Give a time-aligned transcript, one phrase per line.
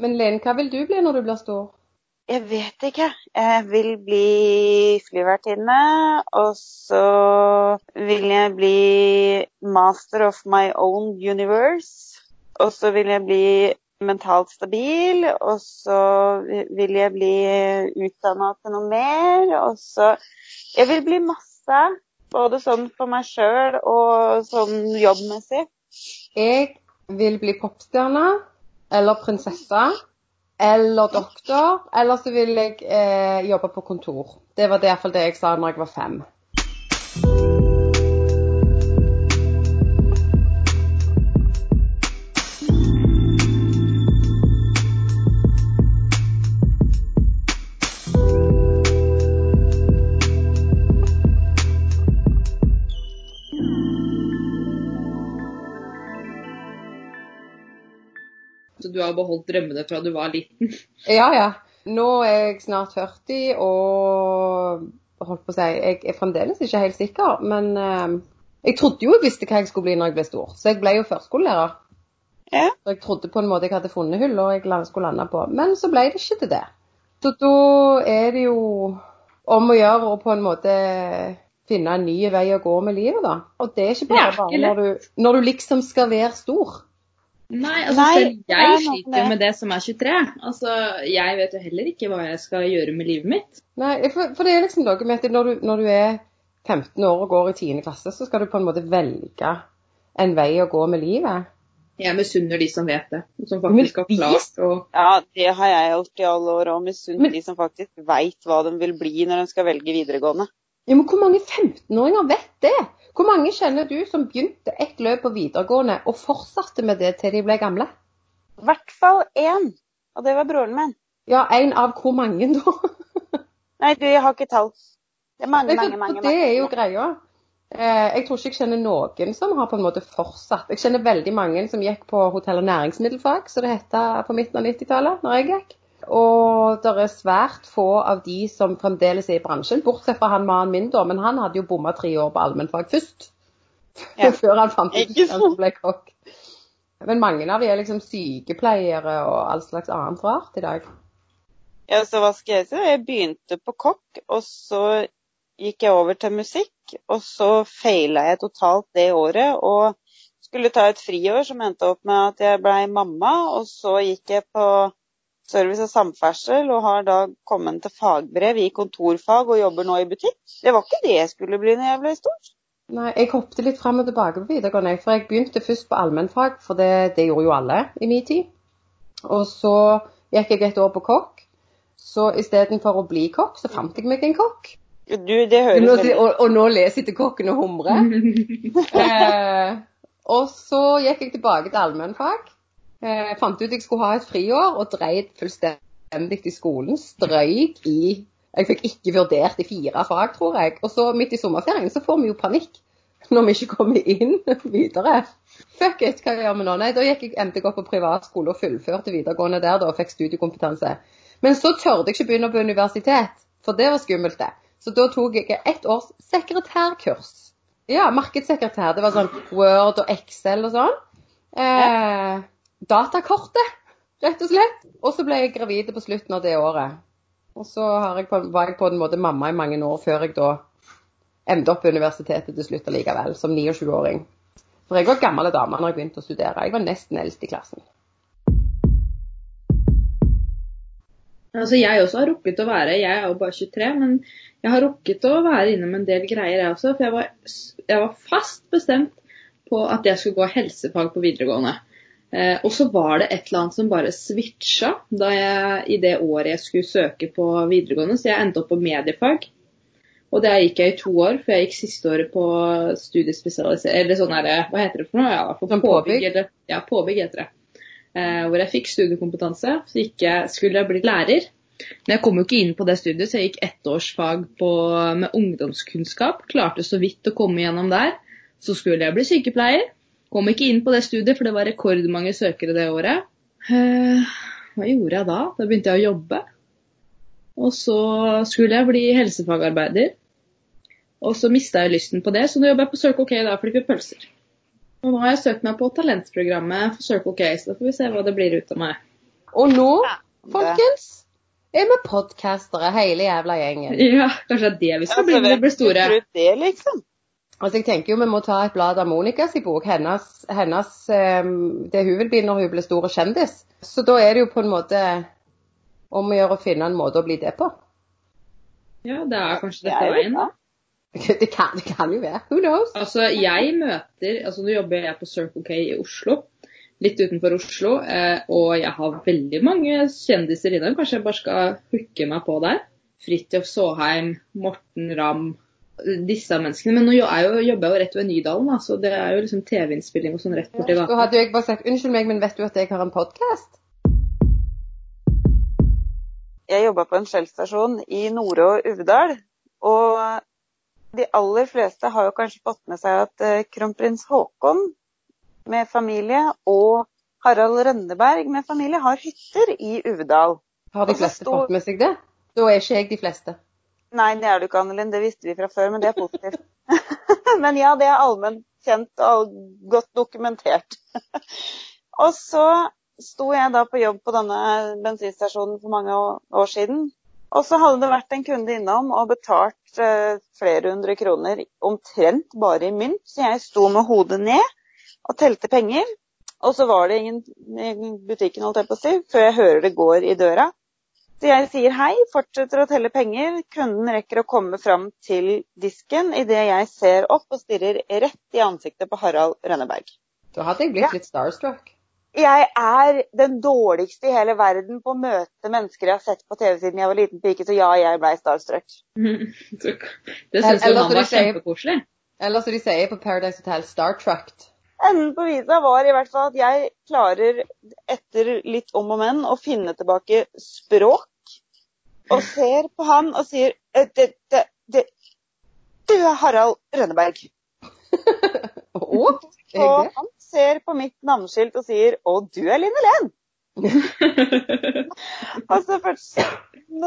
[0.00, 1.64] Men Len, hva vil du bli når du blir stor?
[2.26, 3.06] Jeg vet ikke.
[3.38, 5.78] Jeg vil bli flyvertinne,
[6.34, 7.02] og så
[7.94, 8.78] vil jeg bli
[9.62, 12.18] master of my own universe.
[12.60, 13.46] Og så vil jeg bli
[14.04, 16.00] mentalt stabil, og så
[16.76, 17.32] vil jeg bli
[18.08, 19.54] utdanna til noe mer.
[19.62, 20.16] Og så
[20.76, 21.78] Jeg vil bli masse.
[22.34, 25.62] Både sånn for meg sjøl og sånn jobbmessig.
[26.36, 26.74] Jeg
[27.08, 28.26] vil bli popstjerne
[28.92, 29.86] eller prinsesse
[30.60, 34.38] eller doktor, eller så vil jeg eh, jobbe på kontor.
[34.56, 36.16] Det var i hvert det jeg sa når jeg var fem.
[58.82, 60.72] Så du har beholdt drømmene fra du var liten?
[61.08, 61.48] Ja, ja.
[61.86, 64.86] Nå er jeg snart 40 og
[65.26, 68.16] holdt på å si, jeg er fremdeles ikke helt sikker, men eh,
[68.66, 70.80] jeg trodde jo jeg visste hva jeg skulle bli når jeg ble stor, så jeg
[70.82, 71.76] ble jo førskolelærer.
[72.52, 72.68] Ja.
[72.82, 75.46] Så jeg trodde på en måte jeg hadde funnet hull og jeg skulle lande på,
[75.50, 76.64] men så ble det ikke til det.
[77.24, 77.54] Så da
[78.06, 78.58] er det jo
[79.56, 80.74] om å gjøre å på en måte
[81.66, 83.36] finne en ny vei å gå med livet, da.
[83.62, 86.82] Og det er ikke bare bare når du, når du liksom skal være stor.
[87.46, 90.14] Nei, altså Nei, selv jeg sliter jo med det som er 23.
[90.50, 93.60] Altså, jeg vet jo heller ikke hva jeg skal gjøre med livet mitt.
[93.78, 96.18] Nei, for, for det er liksom noe med at når du, når du er
[96.66, 97.84] 15 år og går i 10.
[97.86, 99.52] klasse, så skal du på en måte velge
[100.18, 101.52] en vei å gå med livet.
[101.96, 105.92] Jeg misunner de som vet det, som faktisk har klart å Ja, det har jeg
[105.94, 109.44] gjort i alle år, og Misunner de som faktisk veit hva de vil bli når
[109.44, 110.44] de skal velge videregående.
[110.86, 112.74] Ja, men hvor mange 15-åringer vet det?
[113.16, 117.32] Hvor mange kjenner du som begynte et løp på videregående og fortsatte med det til
[117.32, 117.86] de ble gamle?
[118.60, 119.70] I hvert fall én,
[120.16, 120.92] og det var broren min.
[121.28, 122.74] Ja, en av hvor mange da?
[123.82, 124.68] Nei, du, jeg har ikke tall.
[125.36, 126.22] Det er mange, Nei, mange, mange.
[126.24, 127.08] det er jo greia.
[127.72, 130.68] Eh, jeg tror ikke jeg kjenner noen som har på en måte fortsatt.
[130.72, 134.60] Jeg kjenner veldig mange som gikk på hotell- og næringsmiddelfag, som det het på midten
[134.60, 135.76] av 90-tallet, når jeg gikk.
[136.06, 140.46] Og det er svært få av de som fremdeles er i bransjen, bortsett fra han
[140.46, 141.02] mannen min, da.
[141.08, 143.30] Men han hadde jo bomma tre år på allmennfag først.
[144.20, 144.30] Ja.
[144.42, 146.12] Før han fant ut at han ble kokk.
[147.06, 150.86] Men mange av de er liksom sykepleiere og all slags annet rart i dag.
[151.86, 152.80] Ja, så hva skal jeg si?
[152.82, 154.80] Jeg begynte på kokk, og så
[155.60, 159.60] gikk jeg over til musikk, og så feila jeg totalt det året.
[159.60, 159.94] Og
[160.46, 164.34] skulle ta et friår som endte opp med at jeg blei mamma, og så gikk
[164.38, 164.66] jeg på
[165.50, 167.16] service og samferdsel og har da
[167.48, 170.38] kommet til fagbrev i kontorfag og jobber nå i butikk.
[170.62, 172.52] Det var ikke det jeg skulle bli når jeg ble stor.
[172.96, 176.60] Nei, jeg hoppet litt fram og tilbake på videregående, for jeg begynte først på allmennfag,
[176.62, 178.46] for det, det gjorde jo alle i min tid.
[179.26, 179.74] Og så
[180.34, 181.42] gikk jeg et år på kokk.
[181.98, 184.76] Så istedenfor å bli kokk, så fant jeg meg en kokk.
[185.06, 188.06] Du, det høres Nå, og, og nå til kokken og humrer.
[189.02, 189.76] eh,
[190.26, 192.50] og så gikk jeg tilbake til allmennfag.
[193.04, 196.96] Eh, fant ut jeg skulle ha et friår, og dreit fullstendig i skolen.
[197.00, 198.24] Strøyk i
[198.56, 200.78] Jeg fikk ikke vurdert i fire fag, tror jeg.
[200.80, 202.78] Og så midt i sommerferien så får vi jo panikk
[203.30, 204.38] når vi ikke kommer inn
[204.76, 205.18] videre.
[205.76, 206.76] Fuck it, hva gjør vi nå?
[206.80, 209.98] Nei, da gikk jeg, endte jeg opp på privatskole og fullførte videregående der da, og
[209.98, 210.94] fikk studiekompetanse.
[211.44, 214.52] Men så tørde jeg ikke begynne på universitet, for det var skummelt, det.
[214.80, 217.32] Så da tok jeg ett års sekretærkurs.
[217.90, 218.94] Ja, markedssekretær.
[218.96, 220.94] Det var sånn Word og Excel og sånn.
[221.56, 222.44] Eh,
[222.80, 223.74] datakortet,
[224.22, 224.86] rett og slett.
[225.02, 227.00] Og så ble jeg gravid på slutten av det året.
[227.56, 227.84] Og så
[228.18, 230.56] jeg på, var jeg på en måte mamma i mange år før jeg da
[231.48, 234.24] endte opp på universitetet til slutt allikevel, som 29-åring.
[234.86, 236.66] For jeg var gammel dame når jeg begynte å studere.
[236.66, 237.82] Jeg var nesten eldst i klassen.
[241.56, 244.18] Altså, jeg også har rukket å være Jeg er jo bare 23, men
[244.62, 246.92] jeg har rukket å være innom en del greier, jeg også.
[246.98, 247.30] For jeg var,
[247.88, 249.14] jeg var fast bestemt
[249.70, 251.72] på at jeg skulle gå helsefag på videregående.
[252.34, 256.16] Eh, og så var det et eller annet som bare switcha da jeg, i det
[256.18, 259.46] året jeg skulle søke på videregående, så jeg endte opp på mediefag.
[260.34, 262.44] Og der gikk jeg i to år, for jeg gikk siste året på
[262.98, 265.30] studiespesialisering Eller sånn herre, hva heter det for noe?
[265.32, 266.26] Ja, for påbygg?
[266.28, 267.46] Eller, ja, påbygg heter det.
[268.16, 269.76] Eh, hvor jeg fikk studiekompetanse.
[269.86, 271.48] Så jeg, skulle jeg bli lærer.
[271.78, 274.70] Men jeg kom jo ikke inn på det studiet, så jeg gikk ettårsfag på,
[275.22, 276.46] med ungdomskunnskap.
[276.50, 278.16] Klarte så vidt å komme gjennom der.
[278.64, 279.92] Så skulle jeg bli sykepleier.
[280.32, 283.26] Kom ikke inn på det studiet, for det var rekordmange søkere det året.
[283.70, 284.36] Eh,
[284.76, 285.40] hva gjorde jeg da?
[285.56, 286.42] Da begynte jeg å jobbe.
[287.56, 287.98] Og så
[288.48, 290.14] skulle jeg bli helsefagarbeider.
[291.24, 293.54] Og så mista jeg lysten på det, så nå jobber jeg på Circle K da
[293.56, 294.26] og vi pølser.
[295.04, 297.94] Og nå har jeg søkt meg på talentprogrammet for Circle K, så da får vi
[297.96, 299.00] se hva det blir ut av meg.
[299.56, 299.90] Og nå,
[300.52, 301.06] folkens,
[301.76, 303.98] er vi podkastere, hele jævla gjengen.
[304.20, 306.08] Ja, kanskje det er det vi skal bli når vi blir store.
[306.36, 307.02] Det, liksom.
[307.56, 310.92] Altså, jeg tenker jo vi må ta et blad av Monicas i bok, hennes, hennes,
[311.08, 311.54] um,
[311.88, 313.62] det hun vil bli når hun blir stor og kjendis.
[313.80, 315.00] Så da er det jo på en måte
[316.12, 317.70] om å gjøre å finne en måte å bli det på.
[319.06, 320.50] Ja, det er kanskje Det dette veien, da.
[321.40, 322.42] Det kan, det kan jo være.
[322.50, 322.90] Who knows?
[322.98, 326.42] Altså, jeg møter Altså, nå jobber jeg på Circle K i Oslo.
[327.00, 327.94] Litt utenfor Oslo.
[328.02, 330.96] Eh, og jeg har veldig mange kjendiser innom.
[330.98, 332.82] Kanskje jeg bare skal hooke meg på der.
[333.24, 335.46] Fridtjof Saaheim, Morten Ramm.
[336.28, 336.92] Disse menneskene.
[336.98, 339.44] Men nå er jo, jobber jeg jo rett ved Nydalen, da, så det er jo
[339.46, 341.16] liksom TV-innspilling og sånn rett borti Da gata.
[341.22, 343.80] hadde jeg bare sagt unnskyld meg, men vet du at jeg har en podkast?
[346.68, 349.36] Jeg jobba på en Shell-stasjon i Nore og Uvdal.
[349.86, 350.20] Og
[351.16, 354.82] de aller fleste har jo kanskje fått med seg at eh, kronprins Haakon
[355.70, 357.06] med familie og
[357.46, 360.58] Harald Rønneberg med familie har hytter i Uvdal.
[360.94, 362.12] Har de fleste fått med seg det?
[362.56, 363.54] Da er ikke jeg de fleste.
[364.16, 365.12] Nei, det er du ikke, Annelin.
[365.12, 366.62] Det visste vi fra før, men det er positivt.
[367.64, 369.52] men ja, det er allment kjent og
[369.92, 370.98] godt dokumentert.
[372.22, 372.66] og så
[373.22, 374.58] sto jeg da på jobb på denne
[375.04, 377.06] bensinstasjonen for mange år siden.
[377.56, 382.56] Og så hadde det vært en kunde innom og betalt eh, flere hundre kroner omtrent
[382.58, 383.22] bare i mynt.
[383.24, 384.72] Så jeg sto med hodet ned
[385.26, 386.08] og telte penger.
[386.66, 387.42] Og så var det ingen
[387.78, 387.92] i
[388.26, 390.70] butikken, holdt jeg på å si, før jeg hører det går i døra.
[391.36, 393.58] Så jeg sier hei, fortsetter å telle penger.
[393.74, 398.62] Kunden rekker å komme fram til disken idet jeg ser opp og stirrer rett i
[398.64, 400.08] ansiktet på Harald Rønneberg.
[400.56, 401.12] Da hadde jeg blitt Ja.
[401.12, 401.92] litt starstruck.
[402.36, 406.56] Jeg er den dårligste i hele verden på å møte mennesker jeg har sett på
[406.56, 408.84] TV siden jeg var liten pike, så ja, jeg blei starstruck.
[409.16, 411.98] Det syns jo Eller han var kjempekoselig.
[412.40, 414.68] Eller som de sier på Paradise Hotel, startrucked.
[415.04, 417.64] Enden på visa var i hvert fall at jeg klarer,
[418.08, 421.28] etter litt om og men, å finne tilbake språk.
[422.32, 425.04] Og ser på han og sier «Eh, det, det, det,
[426.08, 427.44] Du er Harald Rønneberg.
[428.96, 429.44] Og
[429.76, 433.32] Og han ser på mitt navneskilt og sier 'Å, du er Linn Helen'.
[435.70, 436.38] Og så først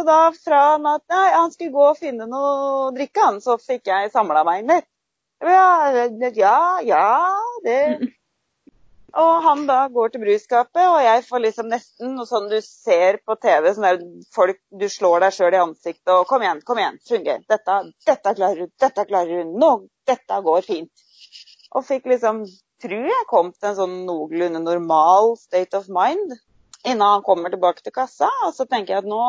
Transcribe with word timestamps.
da 0.06 0.19
fra 0.35 0.62
at 0.75 1.03
nei, 1.09 1.27
han 1.33 1.51
skulle 1.51 1.74
gå 1.74 1.85
og 1.89 1.97
finne 1.97 2.27
noe 2.30 2.51
å 2.85 2.92
drikke, 2.94 3.24
han, 3.25 3.39
så 3.42 3.57
fikk 3.57 3.89
jeg 3.89 4.12
samla 4.13 4.44
meg 4.45 4.68
litt. 4.69 4.85
Ja, 5.39 5.91
ja, 6.36 6.80
ja, 6.83 7.03
det 7.63 7.80
Og 9.19 9.44
han 9.44 9.63
da 9.65 9.88
går 9.89 10.12
til 10.13 10.21
brusskapet, 10.21 10.83
og 10.86 11.00
jeg 11.01 11.24
får 11.25 11.41
liksom 11.41 11.69
nesten 11.71 12.12
noe 12.18 12.30
sånn 12.30 12.50
du 12.51 12.59
ser 12.62 13.18
på 13.25 13.36
TV, 13.41 13.71
sånn 13.74 13.88
der 13.88 14.01
folk 14.36 14.59
Du 14.69 14.86
slår 14.91 15.25
deg 15.25 15.33
sjøl 15.33 15.56
i 15.56 15.62
ansiktet 15.63 16.13
og 16.13 16.27
'Kom 16.30 16.45
igjen, 16.45 16.62
kom 16.65 16.77
igjen, 16.77 17.00
Fungerer. 17.07 17.45
Dette, 17.50 17.77
dette 18.06 18.36
klarer 18.36 18.65
du. 18.65 18.74
Dette 18.80 19.06
klarer 19.09 19.44
du. 19.44 19.56
Nå, 19.63 19.71
dette 20.06 20.41
går 20.50 20.62
fint.' 20.62 21.07
Og 21.75 21.85
fikk 21.85 22.06
liksom 22.06 22.45
Tror 22.80 23.09
jeg 23.12 23.27
kom 23.27 23.50
til 23.51 23.69
en 23.69 23.75
sånn 23.75 23.95
noenlunde 24.07 24.62
normal 24.63 25.33
state 25.38 25.75
of 25.75 25.89
mind 25.92 26.38
innen 26.85 27.01
han 27.03 27.25
kommer 27.25 27.51
tilbake 27.51 27.83
til 27.83 27.92
kassa. 27.92 28.30
Og 28.47 28.53
så 28.56 28.63
tenker 28.65 28.94
jeg 28.94 29.03
at 29.03 29.09
nå 29.09 29.24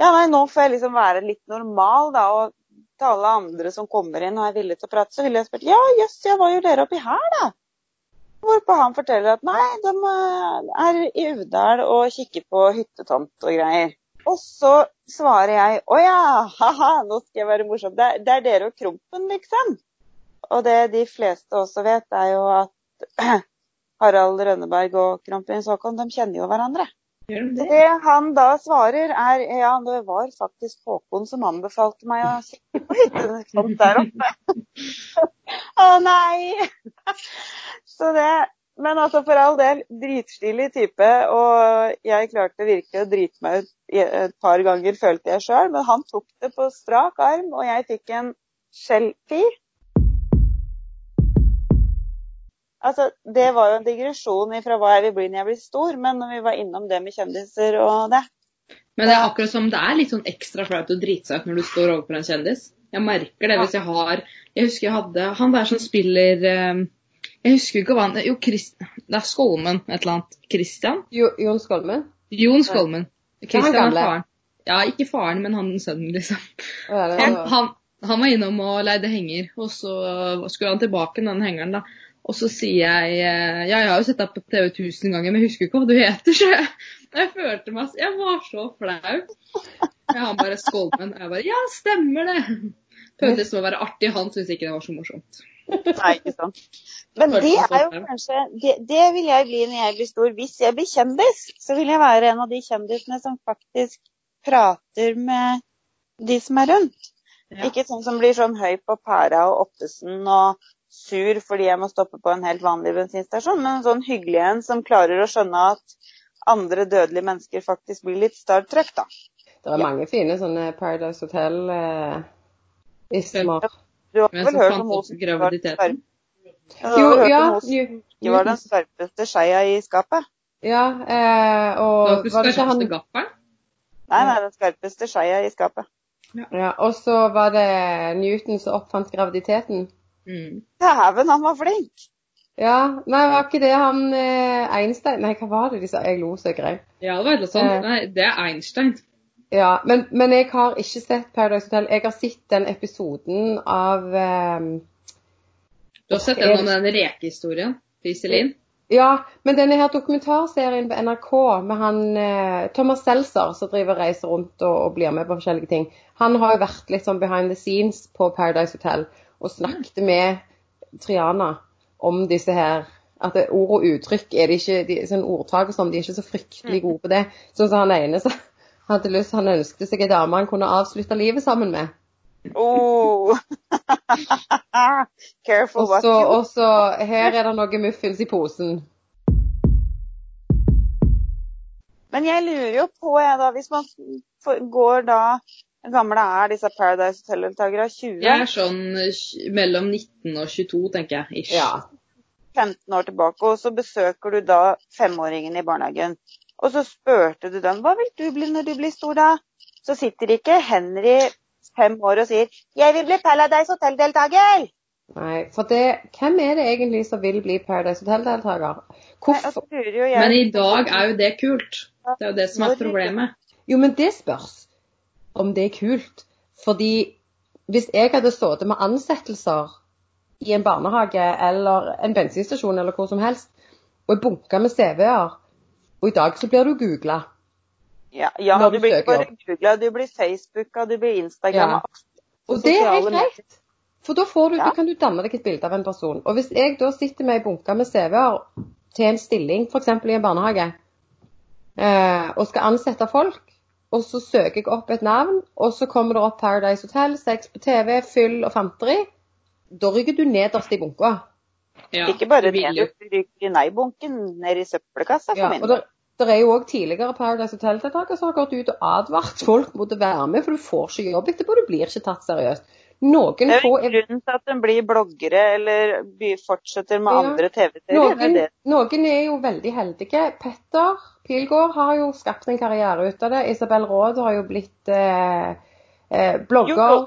ja, 0.00 0.08
nei, 0.14 0.26
nå 0.32 0.46
får 0.48 0.64
jeg 0.64 0.72
liksom 0.74 0.94
være 0.96 1.20
litt 1.22 1.42
normal, 1.52 2.10
da. 2.14 2.24
Og 2.32 2.54
til 3.00 3.08
alle 3.08 3.32
andre 3.40 3.72
som 3.74 3.88
kommer 3.90 4.26
inn 4.26 4.38
og 4.38 4.46
er 4.50 4.56
villige 4.58 4.82
til 4.82 4.90
å 4.90 4.92
prate, 4.92 5.16
så 5.16 5.24
ville 5.24 5.40
jeg 5.40 5.48
spurt 5.48 5.66
ja, 5.66 5.80
jøss, 6.02 6.18
ja, 6.28 6.36
hva 6.40 6.50
gjør 6.52 6.66
dere 6.68 6.86
oppi 6.86 7.00
her, 7.00 7.26
da? 7.38 7.50
Hvorpå 8.44 8.76
han 8.76 8.96
forteller 8.96 9.36
at 9.36 9.42
nei, 9.44 9.64
de 9.84 9.92
eh, 10.10 10.68
er 10.84 11.00
i 11.08 11.26
Uvdal 11.32 11.82
og 11.84 12.12
kikker 12.14 12.46
på 12.52 12.66
hyttetomt 12.78 13.48
og 13.48 13.56
greier. 13.56 13.96
Og 14.28 14.36
så 14.40 14.72
svarer 15.08 15.54
jeg 15.56 15.82
å 15.88 15.98
ja, 16.00 16.20
ha-ha, 16.58 16.90
nå 17.08 17.20
skal 17.24 17.42
jeg 17.42 17.50
være 17.50 17.66
morsom. 17.68 17.96
Det 17.96 18.06
er, 18.06 18.24
det 18.24 18.34
er 18.36 18.46
dere 18.46 18.70
og 18.70 18.76
Krompen, 18.76 19.28
liksom. 19.32 19.76
Og 20.50 20.64
det 20.66 20.78
de 20.94 21.04
fleste 21.08 21.56
også 21.56 21.84
vet, 21.86 22.06
er 22.16 22.32
jo 22.34 22.44
at 22.52 23.44
Harald 24.00 24.40
Rønneberg 24.40 24.96
og 24.96 25.24
kronprins 25.26 25.68
Haakon, 25.68 25.98
de 26.00 26.08
kjenner 26.12 26.40
jo 26.40 26.48
hverandre. 26.50 26.88
Gjør 27.30 27.48
de 27.48 27.56
det? 27.56 27.66
det 27.70 27.88
han 28.04 28.30
da 28.36 28.46
svarer 28.62 29.12
er 29.14 29.44
ja, 29.60 29.72
det 29.86 30.00
var 30.08 30.30
faktisk 30.38 30.80
Håkon 30.88 31.28
som 31.30 31.44
anbefalte 31.46 32.08
meg 32.10 32.24
å 32.26 32.32
kikke 32.46 32.80
på 33.54 33.66
der 33.80 34.00
oppe. 34.04 34.30
Å 35.84 35.90
nei! 36.02 36.56
Så 37.96 38.10
det 38.16 38.30
Men 38.80 38.96
altså 39.02 39.20
for 39.26 39.36
all 39.36 39.58
del, 39.60 39.82
dritstilig 40.02 40.70
type. 40.72 41.08
Og 41.36 41.96
jeg 42.06 42.30
klarte 42.32 42.64
virkelig 42.64 43.02
å 43.02 43.08
drite 43.10 43.44
meg 43.44 43.66
ut 43.66 43.72
et 43.92 44.36
par 44.40 44.62
ganger, 44.64 44.96
følte 44.96 45.34
jeg 45.34 45.44
sjøl. 45.44 45.68
Men 45.74 45.84
han 45.84 46.06
tok 46.08 46.24
det 46.40 46.48
på 46.54 46.70
strak 46.72 47.20
arm, 47.20 47.50
og 47.52 47.66
jeg 47.66 47.84
fikk 47.90 48.14
en 48.16 48.30
selfie. 48.72 49.50
Altså, 52.80 53.10
Det 53.24 53.50
var 53.54 53.72
jo 53.72 53.78
en 53.80 53.86
digresjon 53.86 54.52
fra 54.64 54.76
hva 54.80 54.96
jeg 54.96 55.08
vil 55.08 55.16
bli 55.18 55.28
når 55.28 55.42
jeg 55.42 55.48
blir 55.50 55.60
stor, 55.60 55.96
men 56.00 56.20
når 56.22 56.36
vi 56.36 56.44
var 56.46 56.60
innom 56.60 56.86
det 56.88 57.00
med 57.04 57.16
kjendiser 57.16 57.76
og 57.82 58.12
det 58.12 58.22
Men 58.96 59.08
det 59.08 59.16
er 59.16 59.26
akkurat 59.26 59.52
som 59.52 59.68
det 59.72 59.80
er 59.80 59.98
litt 59.98 60.12
sånn 60.14 60.28
ekstra 60.28 60.64
flaut 60.68 60.92
å 60.92 61.00
drite 61.00 61.30
seg 61.30 61.42
ut 61.42 61.50
når 61.50 61.60
du 61.60 61.66
står 61.68 61.92
overfor 61.94 62.18
en 62.18 62.26
kjendis. 62.26 62.70
Jeg 62.90 63.04
merker 63.06 63.52
det 63.52 63.58
hvis 63.60 63.76
jeg 63.76 63.86
har 63.86 64.24
Jeg 64.56 64.66
husker 64.66 64.86
jeg 64.88 64.96
hadde 64.96 65.28
han 65.38 65.52
der 65.54 65.68
som 65.68 65.78
spiller 65.78 66.46
eh, 66.52 66.80
Jeg 67.44 67.52
husker 67.54 67.84
ikke 67.84 67.94
hva 67.98 68.08
han 68.08 68.24
Jo, 68.24 68.34
Christ, 68.42 68.80
det 68.80 69.20
er 69.20 69.28
Skolmen 69.28 69.82
et 69.86 70.00
eller 70.00 70.16
annet. 70.16 70.40
Christian? 70.50 71.04
Jo, 71.14 71.30
Jon 71.38 71.60
Skolmen? 71.62 72.08
Jon 72.30 72.64
Skolmen. 72.66 73.06
Christian 73.44 73.92
er 73.92 73.96
faren. 73.96 74.26
Ja, 74.68 74.82
ikke 74.86 75.06
faren, 75.08 75.40
men 75.42 75.54
han 75.56 75.70
sønnen, 75.80 76.12
liksom. 76.14 76.38
Han, 76.90 77.36
han, 77.48 77.70
han 78.06 78.20
var 78.20 78.30
innom 78.30 78.60
og 78.62 78.82
leide 78.86 79.08
henger, 79.10 79.48
og 79.56 79.70
så 79.72 79.94
skulle 80.52 80.74
han 80.74 80.82
tilbake 80.82 81.24
den 81.24 81.40
hengeren, 81.42 81.72
da. 81.78 81.80
Og 82.30 82.36
så 82.38 82.46
sier 82.52 82.84
jeg 82.84 83.14
eh, 83.18 83.62
Ja, 83.66 83.80
jeg 83.82 83.90
har 83.90 83.98
jo 83.98 84.06
sett 84.06 84.20
deg 84.20 84.34
på 84.36 84.42
TV 84.46 84.68
1000 84.70 85.16
ganger, 85.16 85.32
men 85.32 85.40
jeg 85.40 85.50
husker 85.50 85.66
ikke 85.66 85.80
hva 85.82 85.88
du 85.90 85.96
heter, 85.98 86.36
så 86.36 86.50
jeg, 86.52 86.66
jeg 87.18 87.30
følte 87.34 87.74
meg 87.74 87.96
Jeg 87.98 88.16
var 88.20 88.42
så 88.46 88.66
flau. 88.78 89.16
Jeg 90.10 90.20
han 90.20 90.38
bare 90.38 90.58
Skolmen. 90.60 91.14
Og 91.16 91.24
jeg 91.24 91.32
bare 91.34 91.46
Ja, 91.48 91.60
stemmer 91.74 92.30
det! 92.30 92.42
Føltes 93.20 93.50
som 93.50 93.60
å 93.60 93.64
være 93.66 93.80
artig, 93.84 94.12
han 94.14 94.30
syntes 94.30 94.52
ikke 94.54 94.68
det 94.68 94.76
var 94.76 94.84
så 94.84 94.94
morsomt. 94.96 95.42
Nei, 95.70 96.12
ikke 96.16 96.32
sant. 96.32 96.62
Men 97.18 97.34
det 97.34 97.52
er 97.60 97.82
jo 97.84 98.02
kanskje 98.08 98.38
det, 98.62 98.74
det 98.88 99.04
vil 99.14 99.28
jeg 99.28 99.46
bli 99.50 99.60
når 99.66 99.76
jeg 99.80 99.96
blir 99.98 100.08
stor. 100.08 100.32
Hvis 100.38 100.56
jeg 100.62 100.76
blir 100.78 100.88
kjendis, 100.88 101.42
så 101.62 101.76
vil 101.78 101.92
jeg 101.92 102.00
være 102.02 102.32
en 102.32 102.42
av 102.46 102.50
de 102.50 102.62
kjendisene 102.64 103.20
som 103.22 103.36
faktisk 103.46 104.00
prater 104.46 105.18
med 105.18 105.62
de 106.30 106.38
som 106.42 106.58
er 106.62 106.72
rundt. 106.72 107.10
Ja. 107.50 107.66
Ikke 107.66 107.84
sånn 107.86 108.04
som 108.06 108.20
blir 108.22 108.34
sånn 108.36 108.56
høy 108.58 108.78
på 108.86 108.96
pæra 109.02 109.48
og 109.50 109.66
Ottesen 109.66 110.22
og 110.22 110.70
sur 110.90 111.38
fordi 111.46 111.64
jeg 111.68 111.78
må 111.80 111.88
stoppe 111.90 112.18
på 112.18 112.30
en 112.32 112.44
helt 112.44 112.62
vanlig 112.62 112.94
bensinstasjon, 112.96 113.62
men 113.62 113.76
en 113.78 113.84
sånn 113.86 114.02
hyggelig 114.06 114.40
en 114.42 114.62
som 114.66 114.82
klarer 114.86 115.22
å 115.22 115.28
skjønne 115.30 115.60
at 115.76 115.84
andre 116.50 116.84
dødelige 116.88 117.24
mennesker 117.26 117.60
faktisk 117.64 118.02
blir 118.08 118.18
litt 118.24 118.36
starstruck, 118.36 118.90
da. 118.96 119.04
Det 119.60 119.70
er 119.74 119.78
mange 119.82 120.06
fine 120.08 120.38
sånne 120.40 120.72
Paradise 120.78 121.20
Hotel-ismer. 121.26 122.24
Du 124.10 124.18
har 124.24 124.28
vel 124.32 124.56
hørt 124.56 124.80
om 124.80 124.88
hun 124.90 125.04
som 125.04 125.16
var 125.42 125.50
den 125.54 126.02
Ja, 126.80 126.90
Jo, 126.98 127.08
ja. 127.26 127.60
hun 127.60 128.32
var 128.32 128.44
den 128.46 128.56
skarpeste 128.56 129.26
skeia 129.26 129.60
i 129.66 129.82
skapet? 129.82 130.24
Ja, 130.62 130.84
eh, 131.08 131.80
og 131.82 132.08
han 132.08 132.30
skarpeste 132.30 132.86
gaffelen. 132.88 133.26
Nei, 134.10 134.24
nei, 134.26 134.40
den 134.42 134.52
skarpeste 134.52 135.06
skeia 135.10 135.40
i 135.46 135.50
skapet. 135.50 135.84
ja, 136.34 136.70
Og 136.78 136.94
så 136.94 137.28
var 137.34 137.50
det 137.54 137.66
Newton 138.18 138.58
som 138.58 138.74
oppfant 138.80 139.10
graviditeten. 139.12 139.88
Mm. 140.28 140.62
Dæven, 140.82 141.28
han 141.28 141.42
var 141.42 141.54
flink! 141.58 142.08
Ja, 142.60 143.02
nei, 143.08 143.20
var 143.32 143.46
ikke 143.46 143.62
det 143.62 143.70
han 143.72 144.02
eh, 144.12 144.66
Einstein 144.76 145.22
Nei, 145.24 145.32
hva 145.38 145.46
var 145.48 145.70
det 145.72 145.80
de 145.80 145.88
sa? 145.88 146.02
Jeg 146.04 146.18
lo 146.20 146.34
så 146.36 146.50
jeg 146.50 146.58
grein. 146.58 146.82
Ja, 147.00 147.16
det 147.16 147.30
var 147.30 147.40
noe 147.40 147.48
sånt. 147.48 147.72
Eh. 147.72 147.86
Nei, 147.86 148.00
det 148.12 148.26
er 148.26 148.40
Einstein. 148.44 148.92
Ja, 149.50 149.70
men, 149.88 150.04
men 150.12 150.34
jeg 150.36 150.50
har 150.52 150.76
ikke 150.78 151.00
sett 151.02 151.32
Paradise 151.34 151.70
Hotel. 151.70 151.88
Jeg 151.90 152.04
har 152.04 152.14
sett 152.14 152.42
den 152.52 152.68
episoden 152.70 153.58
av 153.64 154.12
eh, 154.14 154.66
Du 156.04 156.18
har 156.18 156.22
sett 156.22 156.42
den 156.42 156.58
om 156.58 156.68
den 156.68 156.90
rekehistorien 156.94 157.78
til 158.02 158.12
Iselin? 158.12 158.52
Ja, 158.90 159.22
men 159.46 159.54
denne 159.54 159.78
her 159.78 159.88
dokumentarserien 159.88 160.88
på 160.90 161.00
NRK 161.06 161.32
med 161.64 161.76
han 161.78 161.98
eh, 162.18 162.68
Thomas 162.74 163.04
Seltzer 163.06 163.52
som 163.54 163.70
driver 163.70 163.94
og 163.94 164.02
reiser 164.02 164.28
rundt 164.28 164.64
og, 164.66 164.76
og 164.84 164.94
blir 164.96 165.14
med 165.14 165.28
på 165.28 165.36
forskjellige 165.38 165.70
ting, 165.70 165.84
han 166.18 166.34
har 166.42 166.56
jo 166.56 166.62
vært 166.64 166.90
litt 166.90 167.06
sånn 167.06 167.20
behind 167.22 167.54
the 167.54 167.58
scenes 167.58 168.08
på 168.18 168.32
Paradise 168.34 168.74
Hotel 168.74 169.06
og 169.40 169.50
snakket 169.50 170.04
med 170.04 170.40
Triana 171.00 171.54
om 171.98 172.26
disse 172.28 172.52
her 172.52 172.84
at 173.20 173.36
ord 173.50 173.70
og 173.80 173.84
uttrykk 173.84 174.34
er 174.34 174.48
de 174.48 174.56
ikke, 174.56 174.84
de, 174.88 174.96
sånn 175.08 175.24
ordtak 175.24 175.68
og 175.68 175.76
sånn, 175.76 175.90
de 175.92 176.00
er 176.00 176.06
ikke 176.06 176.16
så 176.16 176.24
fryktelig 176.24 176.80
gode 176.84 177.02
på 177.04 177.10
det. 177.12 177.24
Sånn 177.56 177.68
som 177.68 177.82
han 177.82 177.92
ene 177.96 178.20
så 178.22 178.32
hadde 178.90 179.12
lyst, 179.12 179.34
han 179.36 179.50
ønsket 179.52 179.90
seg 179.90 180.04
ei 180.04 180.10
dame 180.10 180.38
han 180.40 180.48
kunne 180.50 180.70
avslutte 180.80 181.18
livet 181.18 181.44
sammen 181.44 181.72
med. 181.74 181.92
Oh. 182.56 183.36
Careful 185.46 185.88
what 185.90 186.02
så, 186.02 186.14
you 186.14 186.30
og 186.38 186.46
så 186.48 186.68
her 187.04 187.34
er 187.34 187.44
det 187.44 187.52
noe 187.58 187.82
muffins 187.82 188.22
i 188.24 188.28
posen. 188.28 188.80
Men 192.10 192.26
jeg 192.26 192.42
lurer 192.42 192.72
jo 192.74 192.86
på, 192.88 193.12
jeg 193.20 193.38
da, 193.38 193.50
hvis 193.54 193.70
man 193.70 193.84
går 194.72 195.04
da 195.06 195.20
Hvor 195.82 195.92
gamle 195.92 196.20
er 196.20 196.50
disse 196.52 196.68
Paradise 196.76 197.22
Hotel-deltakerne? 197.24 197.88
20? 197.88 198.18
Jeg 198.24 198.42
er 198.44 198.50
sånn 198.52 198.80
mellom 199.56 199.86
19 199.88 200.36
og 200.36 200.50
22, 200.52 200.80
tenker 200.96 201.16
jeg. 201.16 201.44
Ish. 201.44 201.54
Ja. 201.56 201.70
15 202.58 202.96
år 202.98 203.06
tilbake, 203.08 203.46
og 203.46 203.58
så 203.58 203.72
besøker 203.72 204.34
du 204.34 204.40
da 204.44 204.60
femåringen 204.96 205.56
i 205.56 205.64
barnehagen. 205.64 206.18
Og 206.60 206.74
så 206.74 206.82
spurte 206.84 207.48
du 207.52 207.60
dem 207.64 207.80
hva 207.84 207.94
vil 207.96 208.10
du 208.20 208.26
bli 208.36 208.50
når 208.52 208.68
du 208.68 208.74
blir 208.76 208.92
stor, 208.92 209.16
da? 209.16 209.30
Så 209.86 209.96
sitter 209.96 210.34
ikke 210.36 210.58
Henry 210.60 211.16
fem 211.76 211.96
år 212.04 212.24
og 212.24 212.26
sier 212.28 212.46
'Jeg 212.76 212.94
vil 212.94 213.06
bli 213.06 213.16
Paradise 213.24 213.72
Hotel-deltaker'. 213.72 214.68
Nei, 215.16 215.38
for 215.54 215.62
det, 215.62 216.10
hvem 216.18 216.38
er 216.40 216.54
det 216.54 216.66
egentlig 216.72 217.06
som 217.06 217.22
vil 217.22 217.42
bli 217.42 217.58
Paradise 217.66 218.04
Hotel-deltaker? 218.04 218.84
Hvorfor? 219.24 219.64
Nei, 219.72 220.10
jeg 220.10 220.28
Men 220.28 220.32
i 220.32 220.50
dag 220.50 220.92
er 220.98 221.08
jo 221.08 221.16
det 221.16 221.36
kult. 221.40 221.86
Det 222.18 222.26
er 222.26 222.30
jo 222.30 222.36
det 222.36 222.50
som 222.50 222.62
er 222.68 222.76
problemet. 222.76 223.28
Jo, 223.68 223.76
men 223.76 223.94
det 223.94 224.14
spørs 224.14 224.69
om 225.34 225.54
det 225.54 225.64
er 225.64 225.78
kult. 225.78 226.24
Fordi 226.64 227.16
hvis 227.70 227.90
jeg 227.94 228.10
hadde 228.12 228.30
sittet 228.30 228.66
med 228.68 228.76
ansettelser 228.80 229.70
i 230.40 230.52
en 230.52 230.64
barnehage 230.64 231.26
eller 231.48 231.92
en 232.04 232.14
bensinstasjon 232.14 232.78
eller 232.78 232.92
hvor 232.96 233.06
som 233.06 233.18
helst, 233.18 233.50
og 234.06 234.16
jeg 234.16 234.22
bunka 234.22 234.58
med 234.58 234.70
CV-er, 234.70 235.36
og 236.00 236.08
i 236.08 236.14
dag 236.16 236.38
så 236.38 236.48
blir 236.48 236.64
du 236.64 236.74
googla. 236.74 237.20
Ja, 238.12 238.28
ja 238.40 238.58
du 238.58 238.74
du 238.74 238.80
blir 238.80 238.96
ikke 238.96 239.06
bare 239.06 239.26
googla, 239.46 239.76
du 239.76 239.90
blir 239.90 240.08
Facebooka, 240.16 240.84
du 240.84 240.98
blir 240.98 241.22
Instagramma. 241.24 241.80
Og 242.48 242.62
det 242.64 242.76
er 242.80 242.92
helt 242.92 243.12
greit. 243.14 243.60
For 244.02 244.16
da, 244.16 244.24
får 244.24 244.48
du, 244.48 244.56
Ja. 244.56 244.64
da 244.64 244.70
kan 244.74 244.86
du 244.86 244.94
danne 244.94 245.22
deg 245.22 245.34
et 245.34 245.42
bilde 245.44 245.66
av 245.66 245.72
en 245.72 245.84
person. 245.84 246.22
Og 246.24 246.34
hvis 246.34 246.50
jeg 246.50 246.78
da 246.80 246.90
sitter 246.90 247.24
med 247.24 247.34
ei 247.34 247.44
bunke 247.44 247.74
med 247.74 247.86
CV-er 247.86 248.38
til 248.96 249.04
en 249.04 249.18
stilling, 249.18 249.68
f.eks. 249.70 249.88
i 249.88 250.14
en 250.16 250.22
barnehage, 250.22 250.72
eh, 251.78 252.30
og 252.36 252.46
skal 252.46 252.62
ansette 252.72 253.06
folk, 253.12 253.49
og 253.92 254.04
så 254.06 254.20
søker 254.22 254.60
jeg 254.62 254.68
opp 254.70 254.90
et 254.94 255.02
navn, 255.02 255.40
og 255.56 255.72
så 255.74 255.86
kommer 255.90 256.14
det 256.14 256.22
opp 256.22 256.38
Paradise 256.40 256.86
Hotel, 256.86 257.16
sex 257.18 257.48
på 257.50 257.58
TV, 257.64 258.00
fyll 258.06 258.44
og 258.46 258.52
fanteri, 258.54 258.98
da 259.70 259.90
rykker 259.94 260.16
du 260.18 260.24
nederst 260.26 260.72
i 260.72 260.78
bunka. 260.78 261.16
Ja, 261.94 262.06
Ikke 262.10 262.26
bare 262.28 262.50
jo- 262.52 262.86
du 262.86 263.08
ryker 263.12 263.46
i 263.46 263.48
nei-bunken, 263.48 264.16
ned 264.40 264.56
i 264.58 264.64
søppelkassa 264.64 265.34
Ja, 265.36 265.46
for 265.48 265.54
min 265.54 265.62
og 265.62 265.68
del. 265.68 265.76
det, 265.78 265.84
det 266.26 266.28
er 266.34 266.40
jo 266.40 266.50
òg 266.58 266.66
tidligere 266.68 267.14
Paradise 267.16 267.56
Hotel-deltakere 267.56 268.16
som 268.18 268.28
har 268.32 268.34
gått 268.44 268.52
ut 268.52 268.68
og 268.68 268.76
advart 268.82 269.42
folk 269.46 269.74
mot 269.74 269.90
å 269.92 269.98
være 269.98 270.26
med, 270.28 270.44
for 270.44 270.52
du 270.52 270.58
får 270.58 270.88
ikke 270.98 271.10
jobb 271.14 271.28
etterpå, 271.32 271.56
du 271.56 271.66
blir 271.66 271.86
ikke 271.86 272.04
tatt 272.04 272.22
seriøst. 272.26 272.62
Noen 273.00 273.36
Det 273.38 273.54
er 273.56 273.62
jo 273.64 273.70
jo 273.80 273.88
grunnen 273.94 274.18
til 274.20 274.34
at 274.34 274.42
de 274.50 274.54
blir 274.60 274.82
bloggere 274.84 275.42
eller 275.54 275.92
fortsetter 276.44 277.00
med 277.00 277.14
Ja. 277.14 277.20
andre 277.30 277.48
TV-serier. 277.48 278.10
Er 278.10 278.16
Noen, 278.16 278.48
noen 278.66 279.06
er 279.08 279.22
jo 279.24 279.38
veldig 279.40 279.72
heldige. 279.72 280.24
Petter 280.42 280.98
Pilgaard 281.24 281.72
har 281.74 281.94
jo 281.96 282.10
skapt 282.12 282.48
en 282.48 282.58
karriere 282.60 283.08
ut 283.08 283.22
av 283.22 283.30
det. 283.30 283.46
Isabel 283.54 283.86
Råd 283.88 284.18
har 284.18 284.32
jo 284.34 284.42
blitt 284.50 284.88
eh, 284.88 285.54
eh, 286.10 286.36
blogger. 286.48 286.76
Jo, 286.76 287.06